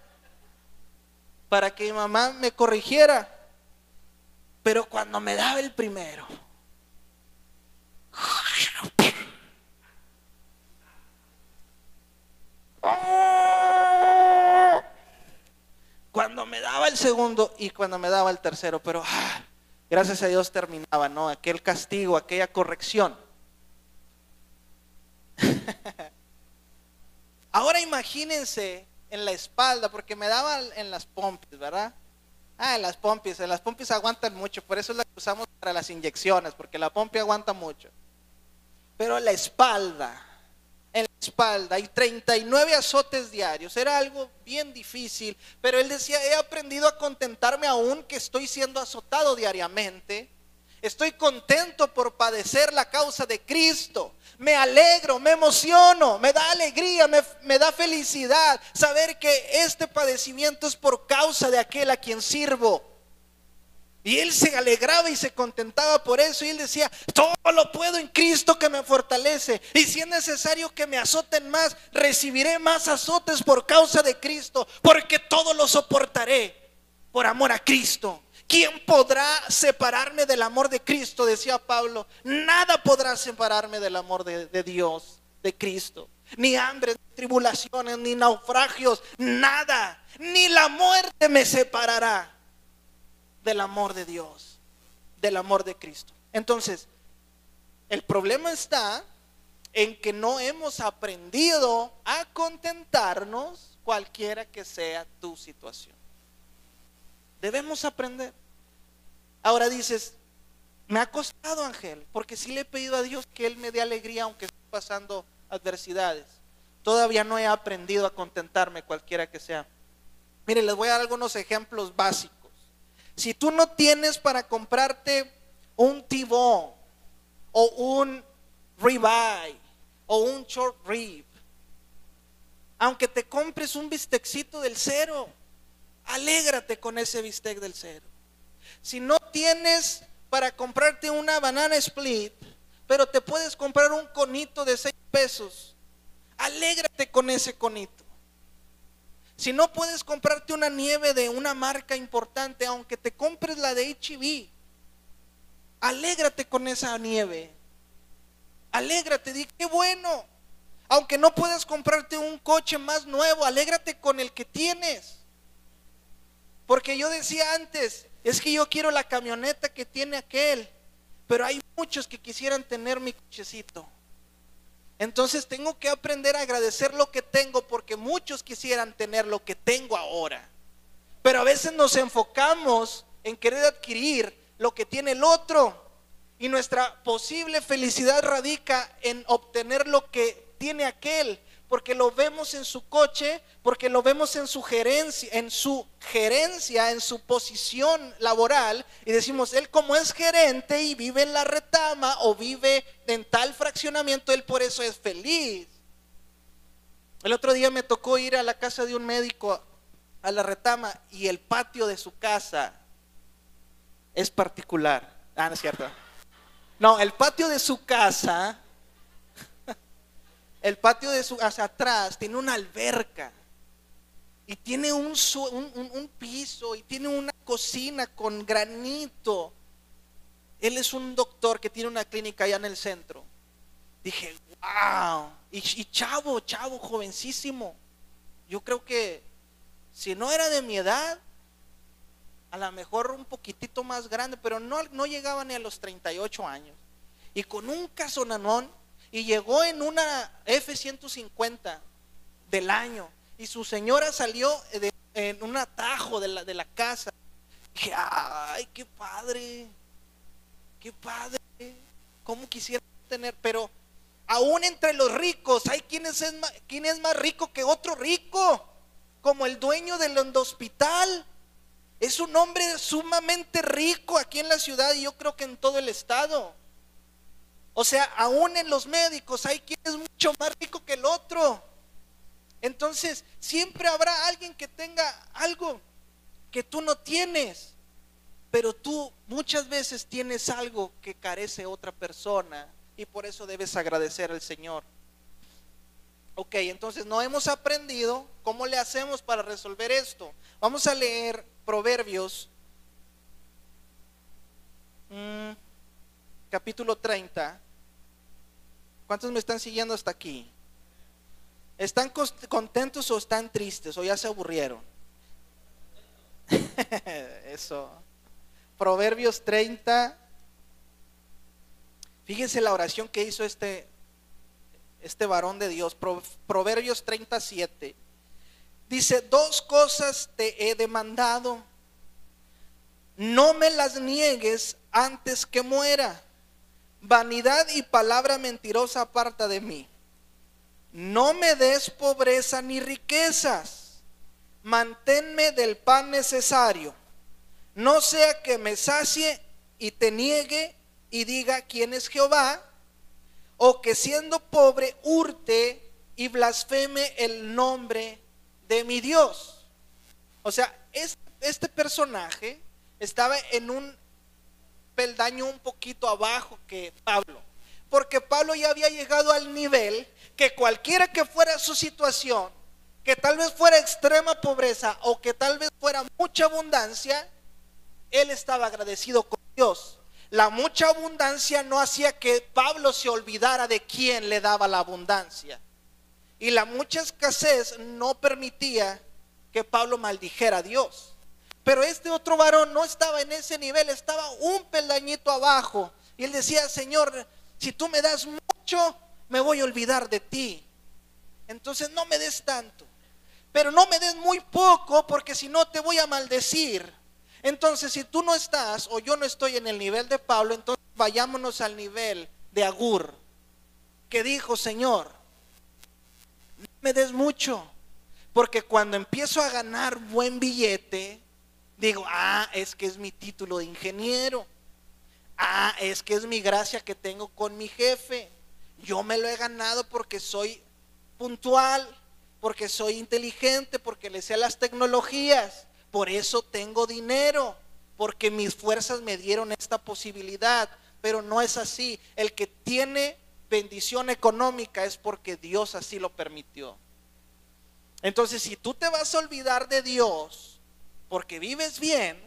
[1.47, 3.33] para que mi mamá me corrigiera.
[4.61, 6.27] Pero cuando me daba el primero,
[12.81, 13.50] cuando
[16.51, 19.41] me daba el segundo y cuando me daba el tercero, pero ah,
[19.89, 21.29] gracias a Dios terminaba, ¿no?
[21.29, 23.17] Aquel castigo, aquella corrección.
[27.53, 31.93] Ahora imagínense en la espalda, porque me daba en las pompis, ¿verdad?
[32.57, 35.47] Ah, en las pompis, en las pompis aguantan mucho, por eso es la que usamos
[35.57, 37.89] para las inyecciones, porque la pompi aguanta mucho.
[38.97, 40.21] Pero la espalda,
[40.93, 43.75] en la espalda y 39 azotes diarios.
[43.77, 48.79] Era algo bien difícil, pero él decía, he aprendido a contentarme aún que estoy siendo
[48.79, 50.29] azotado diariamente.
[50.81, 54.15] Estoy contento por padecer la causa de Cristo.
[54.39, 60.65] Me alegro, me emociono, me da alegría, me, me, da felicidad saber que este padecimiento
[60.65, 62.91] es por causa de aquel a quien sirvo.
[64.03, 66.43] Y él se alegraba y se contentaba por eso.
[66.43, 69.61] Y él decía, todo lo puedo en Cristo que me fortalece.
[69.73, 74.65] Y si es necesario que me azoten más, recibiré más azotes por causa de Cristo.
[74.81, 76.55] Porque todo lo soportaré
[77.11, 78.23] por amor a Cristo.
[78.47, 81.25] ¿Quién podrá separarme del amor de Cristo?
[81.25, 82.07] Decía Pablo.
[82.23, 86.07] Nada podrá separarme del amor de, de Dios, de Cristo.
[86.37, 90.01] Ni hambre, ni tribulaciones, ni naufragios, nada.
[90.19, 92.33] Ni la muerte me separará
[93.43, 94.57] del amor de Dios,
[95.19, 96.13] del amor de Cristo.
[96.31, 96.87] Entonces,
[97.91, 99.03] el problema está
[99.73, 105.93] en que no hemos aprendido a contentarnos cualquiera que sea tu situación.
[107.41, 108.33] Debemos aprender.
[109.43, 110.13] Ahora dices,
[110.87, 113.81] me ha costado Ángel, porque sí le he pedido a Dios que Él me dé
[113.81, 116.27] alegría aunque esté pasando adversidades.
[116.83, 119.67] Todavía no he aprendido a contentarme cualquiera que sea.
[120.47, 122.51] Mire, les voy a dar algunos ejemplos básicos.
[123.17, 125.29] Si tú no tienes para comprarte
[125.75, 126.79] un tibón
[127.51, 128.23] o un
[128.77, 129.57] ribeye
[130.07, 131.25] o un short rib,
[132.79, 135.29] aunque te compres un bistecito del cero,
[136.05, 138.05] alégrate con ese bistec del cero.
[138.81, 142.33] Si no tienes para comprarte una banana split,
[142.87, 145.75] pero te puedes comprar un conito de seis pesos,
[146.37, 148.03] alégrate con ese conito.
[149.37, 153.95] Si no puedes comprarte una nieve de una marca importante, aunque te compres la de
[153.95, 154.49] HB,
[155.81, 157.51] alégrate con esa nieve.
[158.71, 160.25] Alégrate, di qué bueno.
[160.87, 165.17] Aunque no puedas comprarte un coche más nuevo, alégrate con el que tienes.
[166.67, 170.69] Porque yo decía antes, es que yo quiero la camioneta que tiene aquel,
[171.27, 173.87] pero hay muchos que quisieran tener mi cochecito.
[174.99, 179.55] Entonces tengo que aprender a agradecer lo que tengo porque muchos quisieran tener lo que
[179.55, 180.47] tengo ahora.
[181.23, 185.75] Pero a veces nos enfocamos en querer adquirir lo que tiene el otro
[186.37, 192.63] y nuestra posible felicidad radica en obtener lo que tiene aquel porque lo vemos en
[192.63, 198.85] su coche, porque lo vemos en su gerencia, en su gerencia, en su posición laboral,
[199.03, 203.55] y decimos, él como es gerente y vive en la retama o vive en tal
[203.55, 205.67] fraccionamiento, él por eso es feliz.
[207.23, 209.63] El otro día me tocó ir a la casa de un médico
[210.21, 212.80] a la retama y el patio de su casa
[214.13, 215.21] es particular.
[215.35, 215.89] Ah, no es cierto.
[216.79, 218.59] No, el patio de su casa,
[220.61, 223.31] el patio de su casa atrás tiene una alberca
[224.47, 229.53] y tiene un, un, piso y tiene una cocina con granito.
[230.59, 233.23] Él es un doctor que tiene una clínica allá en el centro.
[234.03, 235.29] Dije, wow.
[235.51, 237.75] Y, y, chavo, chavo, jovencísimo.
[238.49, 239.23] Yo creo que
[239.93, 241.19] si no era de mi edad,
[242.51, 246.45] a lo mejor un poquitito más grande, pero no, no llegaba ni a los 38
[246.45, 246.75] años.
[247.33, 248.69] Y con un casonanón,
[249.09, 251.79] y llegó en una F-150
[252.49, 254.53] del año, y su señora salió
[255.13, 257.11] en un atajo de la, de la casa.
[257.73, 259.67] dije, ay, qué padre,
[260.79, 261.39] qué padre,
[262.23, 263.69] cómo quisiera tener, pero
[264.27, 268.67] aún entre los ricos hay quienes es más, es más rico que otro rico,
[269.21, 271.25] como el dueño del hospital.
[272.01, 275.77] Es un hombre sumamente rico aquí en la ciudad y yo creo que en todo
[275.77, 276.51] el estado.
[277.75, 281.63] O sea, aún en los médicos hay quien es mucho más rico que el otro.
[282.59, 285.79] Entonces, siempre habrá alguien que tenga algo
[286.49, 287.75] que tú no tienes,
[288.49, 294.31] pero tú muchas veces tienes algo que carece otra persona y por eso debes agradecer
[294.31, 294.83] al Señor.
[296.35, 300.33] Ok, entonces no hemos aprendido cómo le hacemos para resolver esto.
[300.59, 302.49] Vamos a leer Proverbios,
[305.09, 305.51] mm,
[306.49, 307.59] capítulo 30.
[309.07, 310.49] ¿Cuántos me están siguiendo hasta aquí?
[311.77, 312.11] ¿Están
[312.47, 314.81] contentos o están tristes o ya se aburrieron?
[317.45, 317.91] Eso.
[318.77, 320.17] Proverbios 30.
[322.23, 323.87] Fíjense la oración que hizo este,
[325.01, 325.95] este varón de Dios.
[326.47, 327.95] Proverbios 37.
[328.89, 331.63] Dice, dos cosas te he demandado.
[333.17, 336.21] No me las niegues antes que muera.
[337.01, 339.87] Vanidad y palabra mentirosa aparta de mí.
[340.91, 344.01] No me des pobreza ni riquezas.
[344.63, 346.93] Manténme del pan necesario.
[347.73, 349.41] No sea que me sacie
[349.79, 350.75] y te niegue
[351.09, 352.61] y diga quién es Jehová.
[353.63, 358.19] O que siendo pobre hurte y blasfeme el nombre
[358.67, 359.67] de mi Dios.
[360.41, 362.59] O sea, este, personaje
[362.99, 363.95] estaba en un
[364.95, 367.39] peldaño un poquito abajo que Pablo,
[367.87, 372.49] porque Pablo ya había llegado al nivel que cualquiera que fuera su situación,
[373.03, 377.29] que tal vez fuera extrema pobreza o que tal vez fuera mucha abundancia,
[378.09, 380.00] él estaba agradecido con Dios.
[380.31, 385.59] La mucha abundancia no hacía que Pablo se olvidara de quién le daba la abundancia.
[386.39, 389.01] Y la mucha escasez no permitía
[389.51, 391.15] que Pablo maldijera a Dios.
[391.65, 395.91] Pero este otro varón no estaba en ese nivel, estaba un peldañito abajo.
[396.15, 400.65] Y él decía, Señor, si tú me das mucho, me voy a olvidar de ti.
[401.49, 402.85] Entonces no me des tanto.
[403.51, 407.00] Pero no me des muy poco porque si no te voy a maldecir.
[407.43, 410.83] Entonces si tú no estás o yo no estoy en el nivel de Pablo, entonces
[410.95, 413.13] vayámonos al nivel de Agur,
[414.09, 415.11] que dijo, Señor,
[416.81, 417.67] me des mucho.
[418.33, 421.19] Porque cuando empiezo a ganar buen billete,
[421.77, 424.45] digo, ah, es que es mi título de ingeniero.
[425.37, 428.29] Ah, es que es mi gracia que tengo con mi jefe.
[428.83, 430.61] Yo me lo he ganado porque soy
[431.17, 431.87] puntual,
[432.39, 435.67] porque soy inteligente, porque le sé las tecnologías.
[435.91, 437.55] Por eso tengo dinero,
[437.97, 440.69] porque mis fuerzas me dieron esta posibilidad.
[441.01, 441.99] Pero no es así.
[442.15, 443.17] El que tiene
[443.49, 446.77] bendición económica es porque Dios así lo permitió.
[448.01, 450.59] Entonces, si tú te vas a olvidar de Dios
[451.09, 452.19] porque vives bien,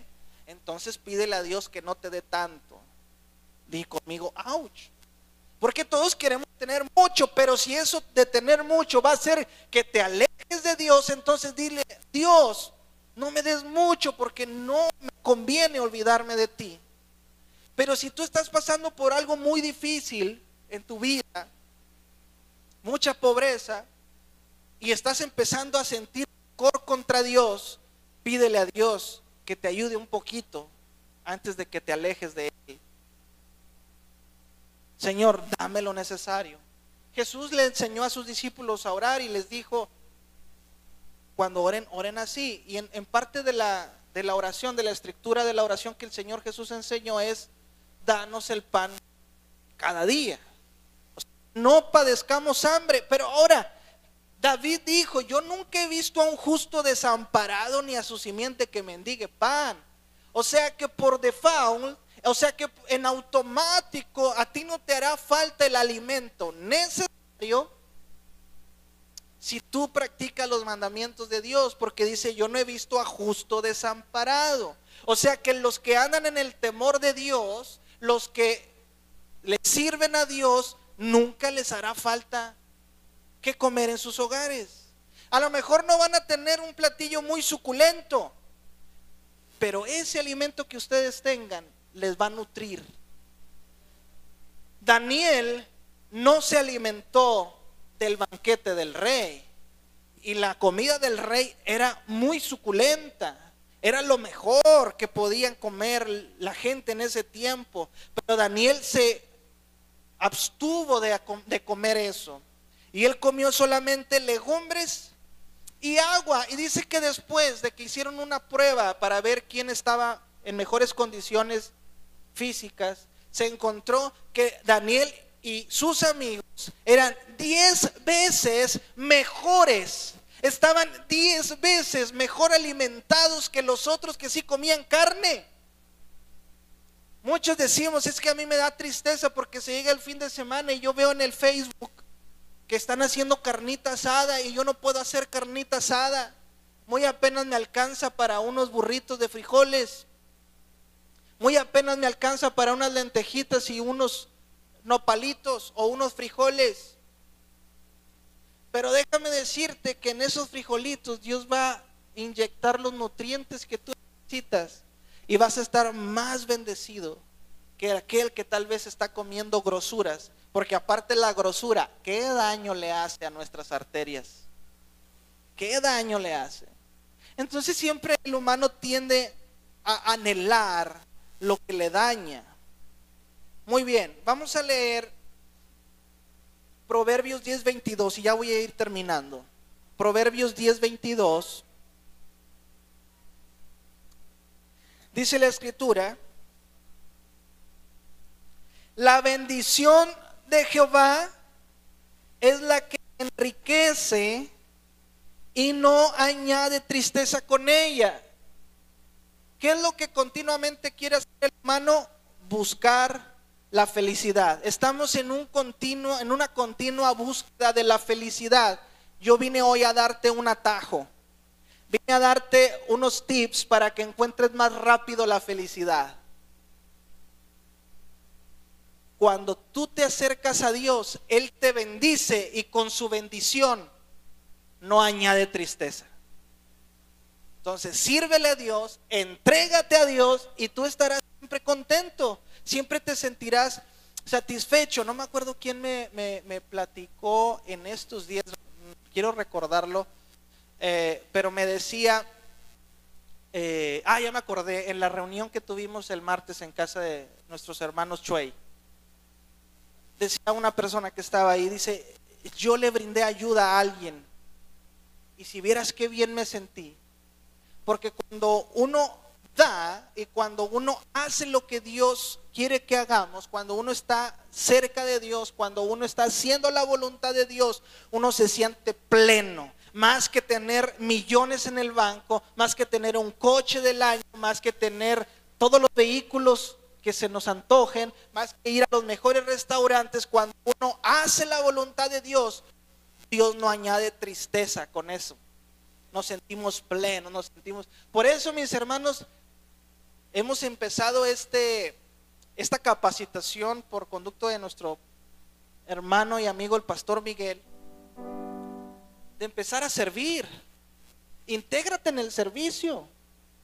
[0.46, 2.79] entonces pídele a Dios que no te dé tanto.
[3.66, 4.90] Di conmigo, ouch.
[5.59, 9.83] Porque todos queremos tener mucho, pero si eso de tener mucho va a hacer que
[9.83, 12.74] te alejes de Dios, entonces dile, Dios,
[13.16, 16.81] no me des mucho porque no me conviene olvidarme de ti.
[17.74, 21.48] Pero si tú estás pasando por algo muy difícil, en tu vida,
[22.83, 23.85] mucha pobreza,
[24.81, 27.79] y estás empezando a sentir cor contra Dios,
[28.22, 30.68] pídele a Dios que te ayude un poquito
[31.24, 32.79] antes de que te alejes de Él.
[34.98, 36.59] Señor, dame lo necesario.
[37.14, 39.88] Jesús le enseñó a sus discípulos a orar y les dijo,
[41.37, 42.64] cuando oren, oren así.
[42.66, 46.07] Y en, parte de la, de la oración, de la estructura de la oración que
[46.07, 47.49] el Señor Jesús enseñó es,
[48.05, 48.90] danos el pan
[49.77, 50.38] cada día
[51.55, 53.03] no padezcamos hambre.
[53.09, 53.73] Pero ahora,
[54.40, 58.83] David dijo, yo nunca he visto a un justo desamparado ni a su simiente que
[58.83, 59.83] mendigue pan.
[60.33, 65.16] O sea que por default, o sea que en automático a ti no te hará
[65.16, 67.70] falta el alimento necesario
[69.45, 73.61] si tú practicas los mandamientos de Dios, porque dice, yo no he visto a justo
[73.61, 74.75] desamparado.
[75.05, 78.67] O sea que los que andan en el temor de Dios, los que
[79.43, 82.57] le sirven a Dios, nunca les hará falta
[83.43, 84.87] que comer en sus hogares.
[85.29, 88.33] A lo mejor no van a tener un platillo muy suculento,
[89.59, 92.83] pero ese alimento que ustedes tengan les va a nutrir.
[94.81, 95.69] Daniel
[96.11, 97.54] no se alimentó
[97.99, 99.45] del banquete del rey.
[100.23, 103.53] Y la comida del rey era muy suculenta.
[103.83, 107.91] Era lo mejor que podían comer la gente en ese tiempo.
[108.15, 109.23] Pero Daniel se
[110.19, 112.41] abstuvo de, de comer eso.
[112.93, 115.11] Y él comió solamente legumbres
[115.81, 116.47] y agua.
[116.49, 120.95] Y dice que después de que hicieron una prueba para ver quién estaba en mejores
[120.95, 121.73] condiciones
[122.33, 125.13] físicas, se encontró que Daniel
[125.45, 130.15] y sus amigos eran diez veces mejores.
[130.41, 135.47] Estaban diez veces mejor alimentados que los otros que sí comían carne.
[137.23, 140.31] Muchos decimos, es que a mí me da tristeza porque se llega el fin de
[140.31, 141.93] semana y yo veo en el Facebook
[142.67, 146.35] que están haciendo carnita asada y yo no puedo hacer carnita asada.
[146.87, 150.07] Muy apenas me alcanza para unos burritos de frijoles.
[151.39, 154.29] Muy apenas me alcanza para unas lentejitas y unos
[154.85, 156.97] nopalitos o unos frijoles.
[158.70, 163.92] Pero déjame decirte que en esos frijolitos Dios va a inyectar los nutrientes que tú
[164.20, 164.83] necesitas
[165.27, 167.18] y vas a estar más bendecido
[167.79, 170.31] que aquel que tal vez está comiendo grosuras.
[170.53, 174.44] Porque aparte la grosura, ¿qué daño le hace a nuestras arterias?
[175.57, 176.66] ¿Qué daño le hace?
[177.37, 179.35] Entonces siempre el humano tiende
[179.83, 181.01] a anhelar
[181.40, 182.44] lo que le daña.
[183.66, 185.11] Muy bien, vamos a leer
[186.87, 189.44] Proverbios 10:22 y ya voy a ir terminando.
[189.96, 191.64] Proverbios 10:22.
[195.14, 196.18] Dice la escritura,
[198.96, 200.11] la bendición
[200.48, 201.31] de Jehová
[202.40, 204.50] es la que enriquece
[205.55, 208.20] y no añade tristeza con ella.
[209.59, 212.07] ¿Qué es lo que continuamente quiere hacer el hermano?
[212.48, 213.34] Buscar
[213.75, 214.61] la felicidad.
[214.63, 218.79] Estamos en un continuo, en una continua búsqueda de la felicidad.
[219.21, 221.09] Yo vine hoy a darte un atajo.
[221.89, 226.15] Vine a darte unos tips para que encuentres más rápido la felicidad.
[229.19, 233.91] Cuando tú te acercas a Dios, Él te bendice y con su bendición
[234.81, 236.07] no añade tristeza.
[237.57, 243.83] Entonces, sírvele a Dios, entrégate a Dios y tú estarás siempre contento siempre te sentirás
[244.24, 245.05] satisfecho.
[245.05, 248.44] No me acuerdo quién me, platicó en estos días,
[249.12, 250.07] quiero recordarlo,
[250.81, 252.27] eh, pero me decía,
[253.53, 257.29] eh, ah, ya me acordé, en la reunión que tuvimos el martes en casa de
[257.48, 258.53] nuestros hermanos Chuey,
[260.18, 262.05] decía una persona que estaba ahí, dice,
[262.57, 264.24] yo le brindé ayuda a alguien
[265.37, 266.96] y si vieras qué bien me sentí,
[267.85, 269.24] porque cuando uno
[269.55, 275.05] da y cuando uno hace lo que Dios quiere que hagamos, cuando uno está cerca
[275.05, 279.73] de Dios, cuando uno está haciendo la voluntad de Dios, uno se siente pleno.
[279.93, 284.61] Más que tener millones en el banco, más que tener un coche del año, más
[284.61, 289.45] que tener todos los vehículos que se nos antojen, más que ir a los mejores
[289.47, 292.64] restaurantes, cuando uno hace la voluntad de Dios,
[293.31, 295.37] Dios no añade tristeza con eso.
[296.12, 297.88] Nos sentimos plenos, nos sentimos...
[298.11, 299.27] Por eso, mis hermanos,
[300.35, 301.94] hemos empezado este,
[302.57, 304.99] esta capacitación por conducto de nuestro
[305.87, 307.63] hermano y amigo el pastor Miguel,
[309.38, 310.46] de empezar a servir.
[311.46, 313.06] Intégrate en el servicio,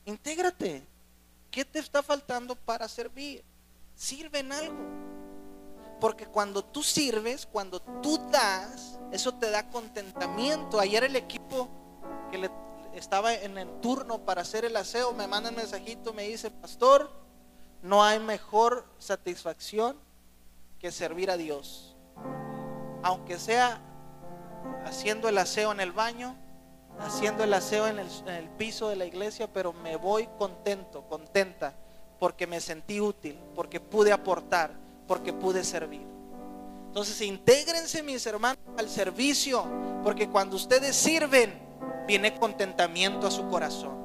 [0.07, 0.86] intégrate.
[1.51, 3.42] ¿Qué te está faltando para servir?
[3.97, 4.78] Sirve en algo.
[6.01, 10.78] Porque cuando tú sirves, cuando tú das, eso te da contentamiento.
[10.78, 11.68] Ayer el equipo
[12.30, 12.51] que le
[12.95, 17.11] estaba en el turno para hacer el aseo, me manda un mensajito, me dice, pastor,
[17.82, 19.97] no hay mejor satisfacción
[20.78, 21.97] que servir a Dios.
[23.03, 23.80] Aunque sea
[24.84, 26.36] haciendo el aseo en el baño,
[26.99, 31.07] haciendo el aseo en el, en el piso de la iglesia, pero me voy contento,
[31.09, 31.74] contenta,
[32.18, 34.72] porque me sentí útil, porque pude aportar,
[35.07, 36.07] porque pude servir.
[36.88, 39.64] Entonces, intégrense mis hermanos al servicio,
[40.03, 41.70] porque cuando ustedes sirven,
[42.11, 43.96] viene contentamiento a su corazón.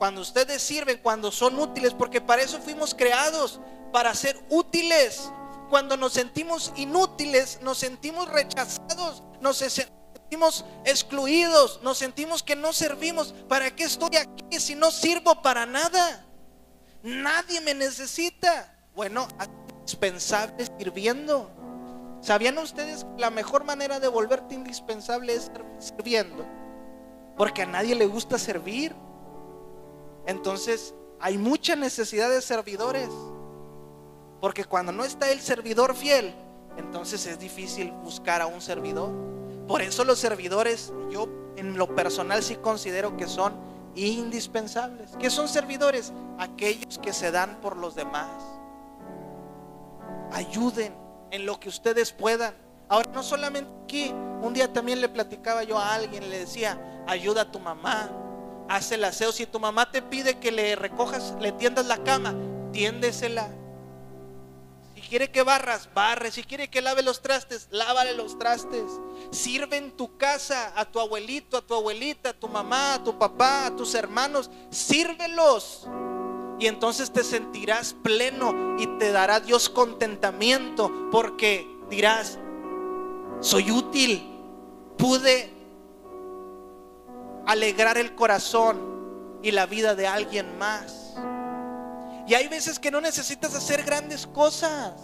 [0.00, 3.60] cuando ustedes sirven, cuando son útiles, porque para eso fuimos creados,
[3.92, 5.30] para ser útiles.
[5.70, 13.34] Cuando nos sentimos inútiles, nos sentimos rechazados, nos sentimos excluidos, nos sentimos que no servimos.
[13.48, 16.24] ¿Para qué estoy aquí si no sirvo para nada?
[17.02, 18.72] Nadie me necesita.
[18.94, 19.26] Bueno,
[19.80, 21.50] indispensable sirviendo.
[22.20, 26.57] ¿Sabían ustedes que la mejor manera de volverte indispensable es sirviendo?
[27.38, 28.94] Porque a nadie le gusta servir.
[30.26, 33.08] Entonces, hay mucha necesidad de servidores.
[34.40, 36.34] Porque cuando no está el servidor fiel,
[36.76, 39.10] entonces es difícil buscar a un servidor.
[39.66, 43.54] Por eso los servidores, yo en lo personal sí considero que son
[43.94, 45.10] indispensables.
[45.18, 46.12] ¿Qué son servidores?
[46.38, 48.30] Aquellos que se dan por los demás.
[50.32, 50.94] Ayuden
[51.30, 52.54] en lo que ustedes puedan.
[52.88, 57.42] Ahora, no solamente aquí, un día también le platicaba yo a alguien, le decía, ayuda
[57.42, 58.10] a tu mamá,
[58.68, 59.32] haz el aseo.
[59.32, 62.34] Si tu mamá te pide que le recojas, le tiendas la cama,
[62.72, 63.48] tiéndesela.
[64.94, 66.30] Si quiere que barras, barre.
[66.30, 68.84] Si quiere que lave los trastes, lávale los trastes.
[69.30, 73.18] Sirve en tu casa a tu abuelito, a tu abuelita, a tu mamá, a tu
[73.18, 74.50] papá, a tus hermanos.
[74.70, 75.88] Sírvelos.
[76.58, 82.36] Y entonces te sentirás pleno y te dará Dios contentamiento porque dirás,
[83.40, 84.28] soy útil,
[84.96, 85.57] pude
[87.48, 88.78] alegrar el corazón
[89.42, 91.16] y la vida de alguien más.
[92.28, 94.94] Y hay veces que no necesitas hacer grandes cosas.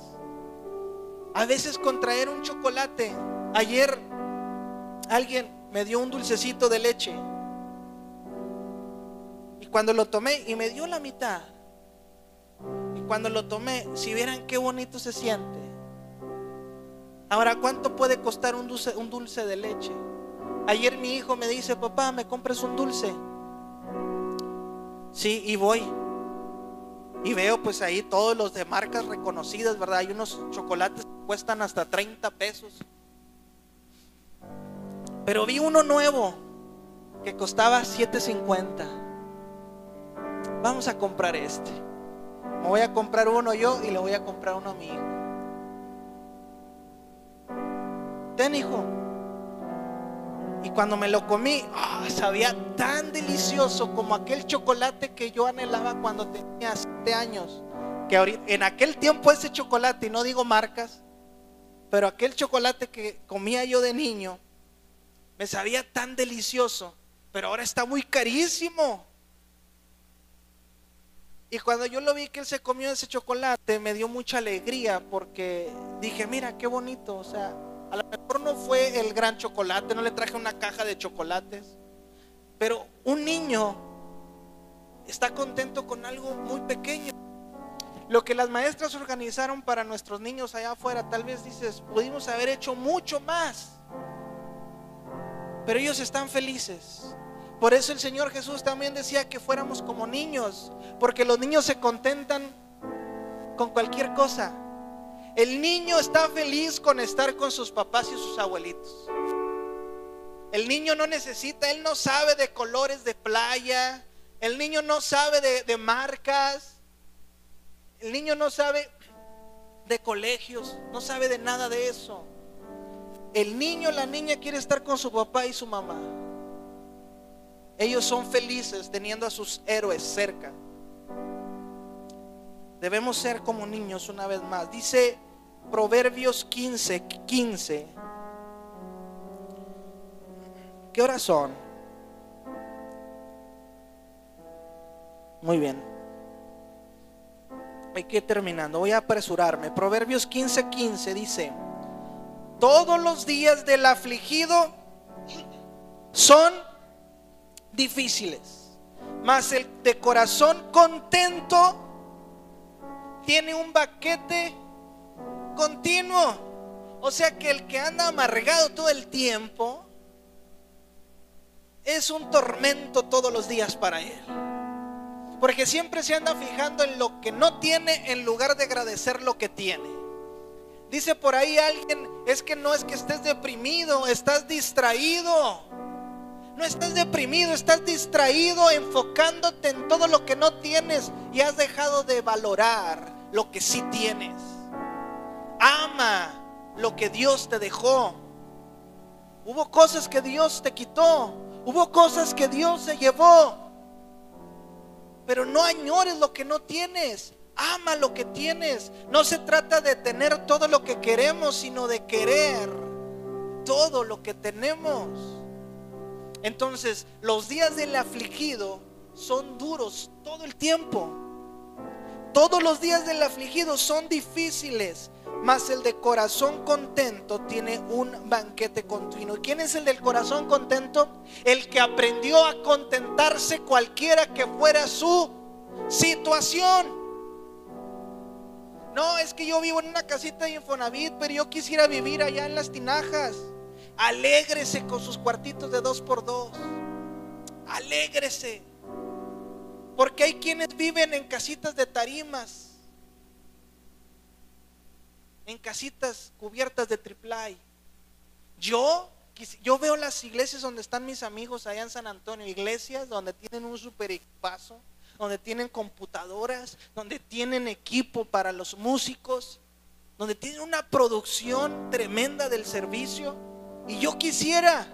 [1.35, 3.13] A veces contraer un chocolate.
[3.55, 3.99] Ayer
[5.09, 7.15] alguien me dio un dulcecito de leche
[9.75, 11.43] cuando lo tomé y me dio la mitad,
[12.95, 15.59] y cuando lo tomé, si vieran qué bonito se siente.
[17.29, 19.91] Ahora, ¿cuánto puede costar un dulce, un dulce de leche?
[20.67, 23.15] Ayer mi hijo me dice, papá, ¿me compras un dulce?
[25.13, 25.83] Sí, y voy.
[27.25, 29.99] Y veo pues ahí todos los de marcas reconocidas, ¿verdad?
[29.99, 32.81] Hay unos chocolates que cuestan hasta 30 pesos.
[35.25, 36.35] Pero vi uno nuevo
[37.25, 39.05] que costaba 7.50
[40.65, 41.71] vamos a comprar este.
[42.63, 45.05] Me voy a comprar uno yo y le voy a comprar uno a mi hijo.
[48.37, 48.83] Ten, hijo.
[50.65, 56.01] Y cuando me lo comí, ah, sabía tan delicioso como aquel chocolate que yo anhelaba
[56.01, 57.63] cuando tenía 7 años.
[58.09, 61.03] Que en aquel tiempo ese chocolate, y no digo marcas,
[61.91, 64.39] pero aquel chocolate que comía yo de niño,
[65.39, 66.95] me sabía tan delicioso,
[67.31, 69.05] pero ahora está muy carísimo.
[71.51, 75.01] Y cuando yo lo vi que él se comió ese chocolate, me dio mucha alegría
[75.11, 77.17] porque dije, mira, qué bonito.
[77.17, 77.55] O sea,
[77.95, 81.79] a lo mejor no fue el gran chocolate, no le traje una caja de chocolates.
[82.59, 83.77] Pero un niño
[85.07, 87.13] está contento con algo muy pequeño.
[88.09, 92.49] Lo que las maestras organizaron para nuestros niños allá afuera, tal vez dices, pudimos haber
[92.49, 93.79] hecho mucho más.
[95.65, 97.15] Pero ellos están felices.
[97.61, 101.79] Por eso el Señor Jesús también decía que fuéramos como niños, porque los niños se
[101.79, 102.43] contentan
[103.57, 104.53] con cualquier cosa.
[105.37, 109.09] El niño está feliz con estar con sus papás y sus abuelitos.
[110.53, 114.05] El niño no necesita, él no sabe de colores de playa,
[114.41, 116.77] el niño no sabe de, de marcas,
[117.99, 118.89] el niño no sabe
[119.87, 122.25] de colegios, no sabe de nada de eso.
[123.33, 125.99] El niño, la niña quiere estar con su papá y su mamá.
[127.77, 130.53] Ellos son felices teniendo a sus héroes cerca.
[132.81, 134.71] Debemos ser como niños una vez más.
[134.71, 135.19] Dice
[135.71, 137.87] Proverbios 15, 15.
[140.93, 141.51] ¿Qué horas son?
[145.43, 145.83] Muy bien.
[147.95, 148.79] Hay que ir terminando.
[148.79, 149.71] Voy a apresurarme.
[149.71, 151.53] Proverbios 15, 15 dice,
[152.59, 154.73] todos los días del afligido
[156.13, 156.53] son
[157.73, 158.79] difíciles.
[159.23, 161.77] Mas el de corazón contento
[163.27, 164.55] tiene un baquete
[165.55, 166.99] continuo.
[167.01, 169.85] O sea que el que anda amargado todo el tiempo
[171.85, 174.19] es un tormento todos los días para él.
[175.41, 179.37] Porque siempre se anda fijando en lo que no tiene en lugar de agradecer lo
[179.37, 179.89] que tiene.
[180.91, 185.63] Dice por ahí alguien, es que no es que estés deprimido, estás distraído.
[186.57, 192.05] No estás deprimido, estás distraído enfocándote en todo lo que no tienes y has dejado
[192.05, 194.33] de valorar lo que sí tienes.
[195.61, 198.15] Ama lo que Dios te dejó.
[199.45, 201.35] Hubo cosas que Dios te quitó.
[201.65, 203.57] Hubo cosas que Dios se llevó.
[205.27, 207.35] Pero no añores lo que no tienes.
[207.57, 208.91] Ama lo que tienes.
[209.11, 212.69] No se trata de tener todo lo que queremos, sino de querer
[213.65, 215.09] todo lo que tenemos.
[216.43, 218.81] Entonces, los días del afligido
[219.15, 221.09] son duros todo el tiempo.
[222.35, 225.11] Todos los días del afligido son difíciles,
[225.43, 229.39] mas el de corazón contento tiene un banquete continuo.
[229.43, 231.09] ¿Quién es el del corazón contento?
[231.45, 235.31] El que aprendió a contentarse cualquiera que fuera su
[235.89, 237.05] situación.
[238.95, 242.47] No, es que yo vivo en una casita de Infonavit, pero yo quisiera vivir allá
[242.47, 243.37] en las tinajas.
[243.97, 246.51] Alégrese con sus cuartitos de dos por dos.
[247.67, 248.63] Alégrese.
[249.97, 252.74] Porque hay quienes viven en casitas de tarimas.
[255.47, 257.59] En casitas cubiertas de triplay.
[258.59, 259.11] Yo,
[259.63, 262.47] yo veo las iglesias donde están mis amigos allá en San Antonio.
[262.47, 264.81] Iglesias donde tienen un super equipazo
[265.19, 269.61] donde tienen computadoras, donde tienen equipo para los músicos,
[270.19, 273.37] donde tienen una producción tremenda del servicio.
[273.87, 274.87] Y yo quisiera,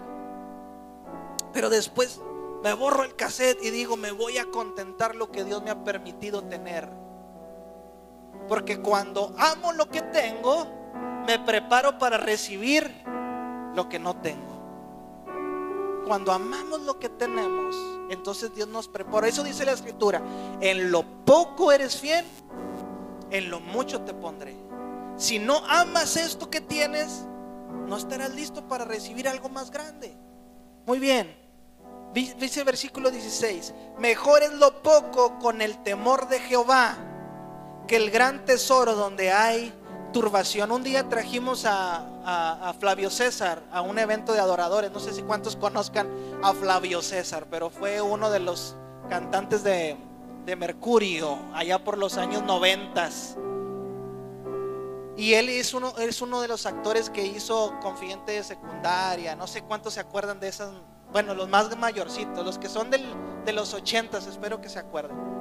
[1.53, 2.19] pero después
[2.63, 5.83] me borro el cassette y digo, me voy a contentar lo que Dios me ha
[5.83, 6.89] permitido tener.
[8.47, 10.67] Porque cuando amo lo que tengo,
[11.25, 12.91] me preparo para recibir
[13.75, 14.51] lo que no tengo.
[16.05, 17.75] Cuando amamos lo que tenemos,
[18.09, 19.27] entonces Dios nos prepara.
[19.27, 20.21] Eso dice la escritura.
[20.59, 22.25] En lo poco eres fiel,
[23.29, 24.55] en lo mucho te pondré.
[25.15, 27.25] Si no amas esto que tienes,
[27.87, 30.17] no estarás listo para recibir algo más grande.
[30.85, 31.39] Muy bien.
[32.13, 36.97] Dice el versículo 16, mejor es lo poco con el temor de Jehová
[37.91, 39.73] que el gran tesoro donde hay
[40.13, 40.71] turbación.
[40.71, 44.93] Un día trajimos a, Flavio César a un evento de adoradores.
[44.93, 46.07] No sé si cuántos conozcan
[46.41, 48.77] a Flavio César, pero fue uno de los
[49.09, 49.97] cantantes de,
[50.57, 53.35] Mercurio allá por los años noventas.
[55.17, 59.35] Y él es uno, es uno de los actores que hizo Confidente de Secundaria.
[59.35, 60.71] No sé cuántos se acuerdan de esas.
[61.11, 65.31] Bueno, los más mayorcitos, los que son de los ochentas, espero que se acuerden.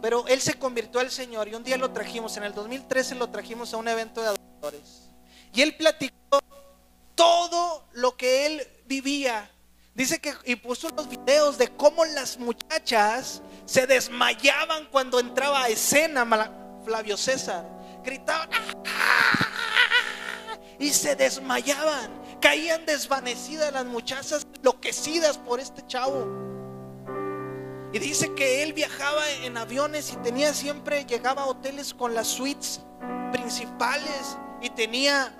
[0.00, 3.28] Pero él se convirtió al Señor y un día lo trajimos, en el 2013 lo
[3.30, 5.10] trajimos a un evento de adoradores.
[5.52, 6.40] Y él platicó
[7.14, 9.50] todo lo que él vivía.
[9.94, 15.68] Dice que y puso los videos de cómo las muchachas se desmayaban cuando entraba a
[15.68, 16.24] escena
[16.84, 17.66] Flavio César.
[18.04, 18.48] Gritaban
[18.86, 19.48] ¡Ah!
[20.78, 22.16] y se desmayaban.
[22.40, 26.47] Caían desvanecidas las muchachas, enloquecidas por este chavo.
[27.92, 32.26] Y dice que él viajaba en aviones y tenía siempre, llegaba a hoteles con las
[32.26, 32.82] suites
[33.32, 35.34] principales y tenía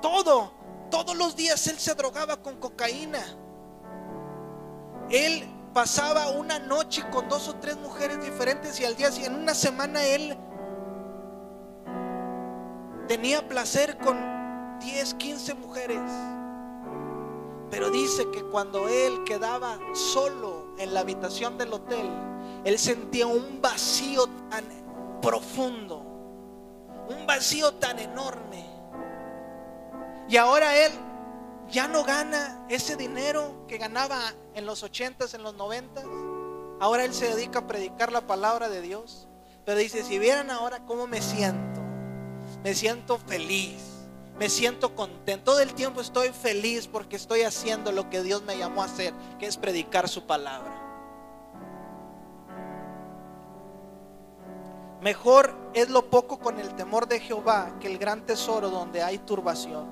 [0.00, 0.52] todo.
[0.90, 3.22] Todos los días él se drogaba con cocaína.
[5.10, 9.42] Él pasaba una noche con dos o tres mujeres diferentes y al día siguiente, en
[9.42, 10.36] una semana él
[13.06, 16.00] tenía placer con 10, 15 mujeres.
[17.70, 22.08] Pero dice que cuando él quedaba solo en la habitación del hotel,
[22.64, 24.64] él sentía un vacío tan
[25.20, 25.98] profundo,
[27.08, 28.66] un vacío tan enorme.
[30.28, 30.92] Y ahora él
[31.70, 34.18] ya no gana ese dinero que ganaba
[34.54, 36.04] en los ochentas, en los noventas.
[36.80, 39.28] Ahora él se dedica a predicar la palabra de Dios.
[39.64, 41.80] Pero dice, si vieran ahora cómo me siento,
[42.64, 43.91] me siento feliz
[44.38, 45.52] me siento contento.
[45.52, 49.12] Todo el tiempo estoy feliz porque estoy haciendo lo que Dios me llamó a hacer,
[49.38, 50.82] que es predicar su palabra.
[55.00, 59.18] Mejor es lo poco con el temor de Jehová que el gran tesoro donde hay
[59.18, 59.86] turbación.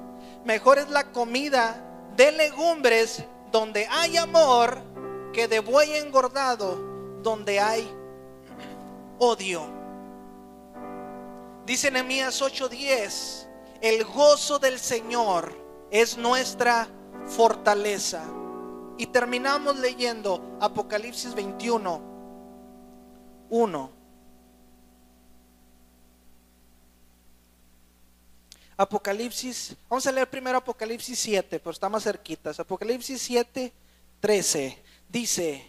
[0.45, 1.85] Mejor es la comida
[2.17, 4.79] de legumbres donde hay amor
[5.33, 6.79] que de buey engordado
[7.23, 7.91] donde hay
[9.19, 9.67] odio.
[11.67, 13.50] Dice Nehemías 8:10
[13.81, 15.55] el gozo del Señor
[15.91, 16.89] es nuestra
[17.27, 18.23] fortaleza.
[18.99, 22.03] Y terminamos leyendo Apocalipsis 21,
[23.49, 24.01] 1.
[28.77, 32.61] Apocalipsis, vamos a leer primero Apocalipsis 7, pero está más cerquitas.
[32.61, 33.73] Apocalipsis 7,
[34.21, 34.83] 13.
[35.09, 35.67] Dice,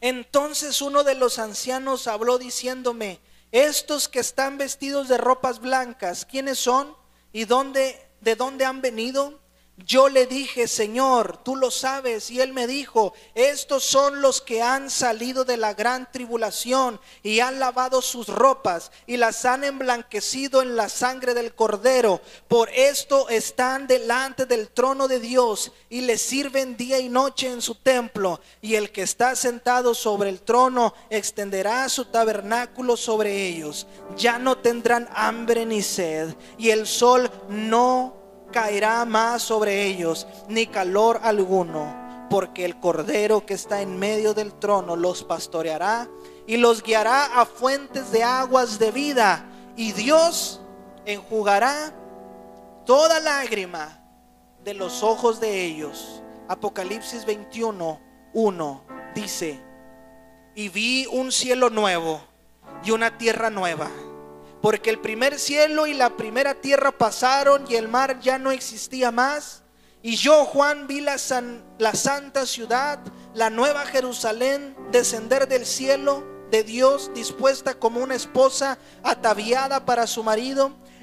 [0.00, 3.20] entonces uno de los ancianos habló diciéndome,
[3.52, 6.94] estos que están vestidos de ropas blancas, ¿quiénes son?
[7.32, 9.39] ¿Y dónde, de dónde han venido?
[9.86, 12.30] Yo le dije, Señor, tú lo sabes.
[12.30, 17.40] Y él me dijo, estos son los que han salido de la gran tribulación y
[17.40, 22.20] han lavado sus ropas y las han emblanquecido en la sangre del cordero.
[22.48, 27.62] Por esto están delante del trono de Dios y le sirven día y noche en
[27.62, 28.40] su templo.
[28.60, 33.86] Y el que está sentado sobre el trono extenderá su tabernáculo sobre ellos.
[34.16, 38.19] Ya no tendrán hambre ni sed y el sol no
[38.50, 44.52] caerá más sobre ellos, ni calor alguno, porque el Cordero que está en medio del
[44.52, 46.08] trono los pastoreará
[46.46, 49.46] y los guiará a fuentes de aguas de vida,
[49.76, 50.60] y Dios
[51.06, 51.92] enjugará
[52.84, 54.00] toda lágrima
[54.64, 56.22] de los ojos de ellos.
[56.48, 58.00] Apocalipsis 21,
[58.32, 58.84] 1
[59.14, 59.60] dice,
[60.54, 62.20] y vi un cielo nuevo
[62.84, 63.88] y una tierra nueva
[64.60, 69.10] porque el primer cielo y la primera tierra pasaron y el mar ya no existía
[69.10, 69.62] más.
[70.02, 71.16] Y yo, Juan, vi la,
[71.78, 73.00] la santa ciudad,
[73.34, 80.24] la nueva Jerusalén, descender del cielo de Dios, dispuesta como una esposa ataviada para su
[80.24, 80.74] marido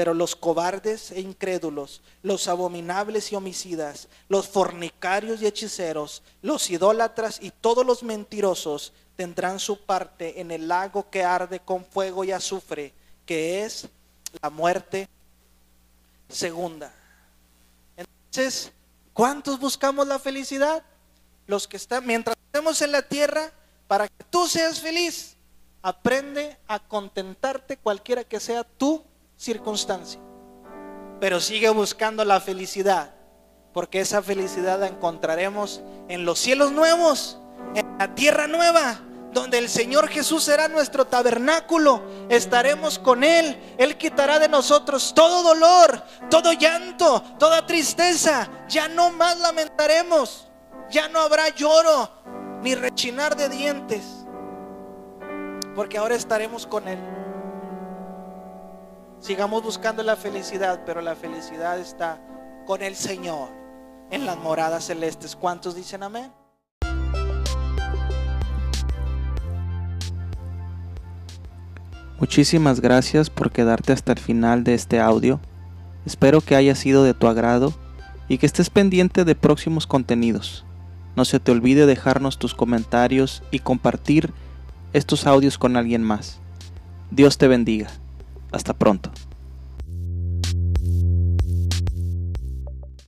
[0.00, 7.36] Pero los cobardes e incrédulos, los abominables y homicidas, los fornicarios y hechiceros, los idólatras
[7.42, 12.32] y todos los mentirosos tendrán su parte en el lago que arde con fuego y
[12.32, 12.94] azufre,
[13.26, 13.90] que es
[14.40, 15.06] la muerte
[16.30, 16.94] segunda.
[17.94, 18.72] Entonces,
[19.12, 20.82] ¿cuántos buscamos la felicidad?
[21.46, 23.52] Los que están, mientras estemos en la tierra,
[23.86, 25.36] para que tú seas feliz,
[25.82, 29.09] aprende a contentarte cualquiera que sea tu
[29.40, 30.20] circunstancia.
[31.18, 33.14] Pero sigue buscando la felicidad,
[33.72, 37.38] porque esa felicidad la encontraremos en los cielos nuevos,
[37.74, 39.00] en la tierra nueva,
[39.32, 42.02] donde el Señor Jesús será nuestro tabernáculo.
[42.28, 43.58] Estaremos con Él.
[43.78, 48.48] Él quitará de nosotros todo dolor, todo llanto, toda tristeza.
[48.68, 50.48] Ya no más lamentaremos.
[50.90, 52.10] Ya no habrá lloro
[52.62, 54.04] ni rechinar de dientes.
[55.76, 56.98] Porque ahora estaremos con Él.
[59.20, 62.18] Sigamos buscando la felicidad, pero la felicidad está
[62.66, 63.50] con el Señor
[64.10, 65.36] en las moradas celestes.
[65.36, 66.32] ¿Cuántos dicen amén?
[72.18, 75.38] Muchísimas gracias por quedarte hasta el final de este audio.
[76.06, 77.74] Espero que haya sido de tu agrado
[78.26, 80.64] y que estés pendiente de próximos contenidos.
[81.14, 84.32] No se te olvide dejarnos tus comentarios y compartir
[84.94, 86.40] estos audios con alguien más.
[87.10, 87.90] Dios te bendiga.
[88.52, 89.10] Hasta pronto.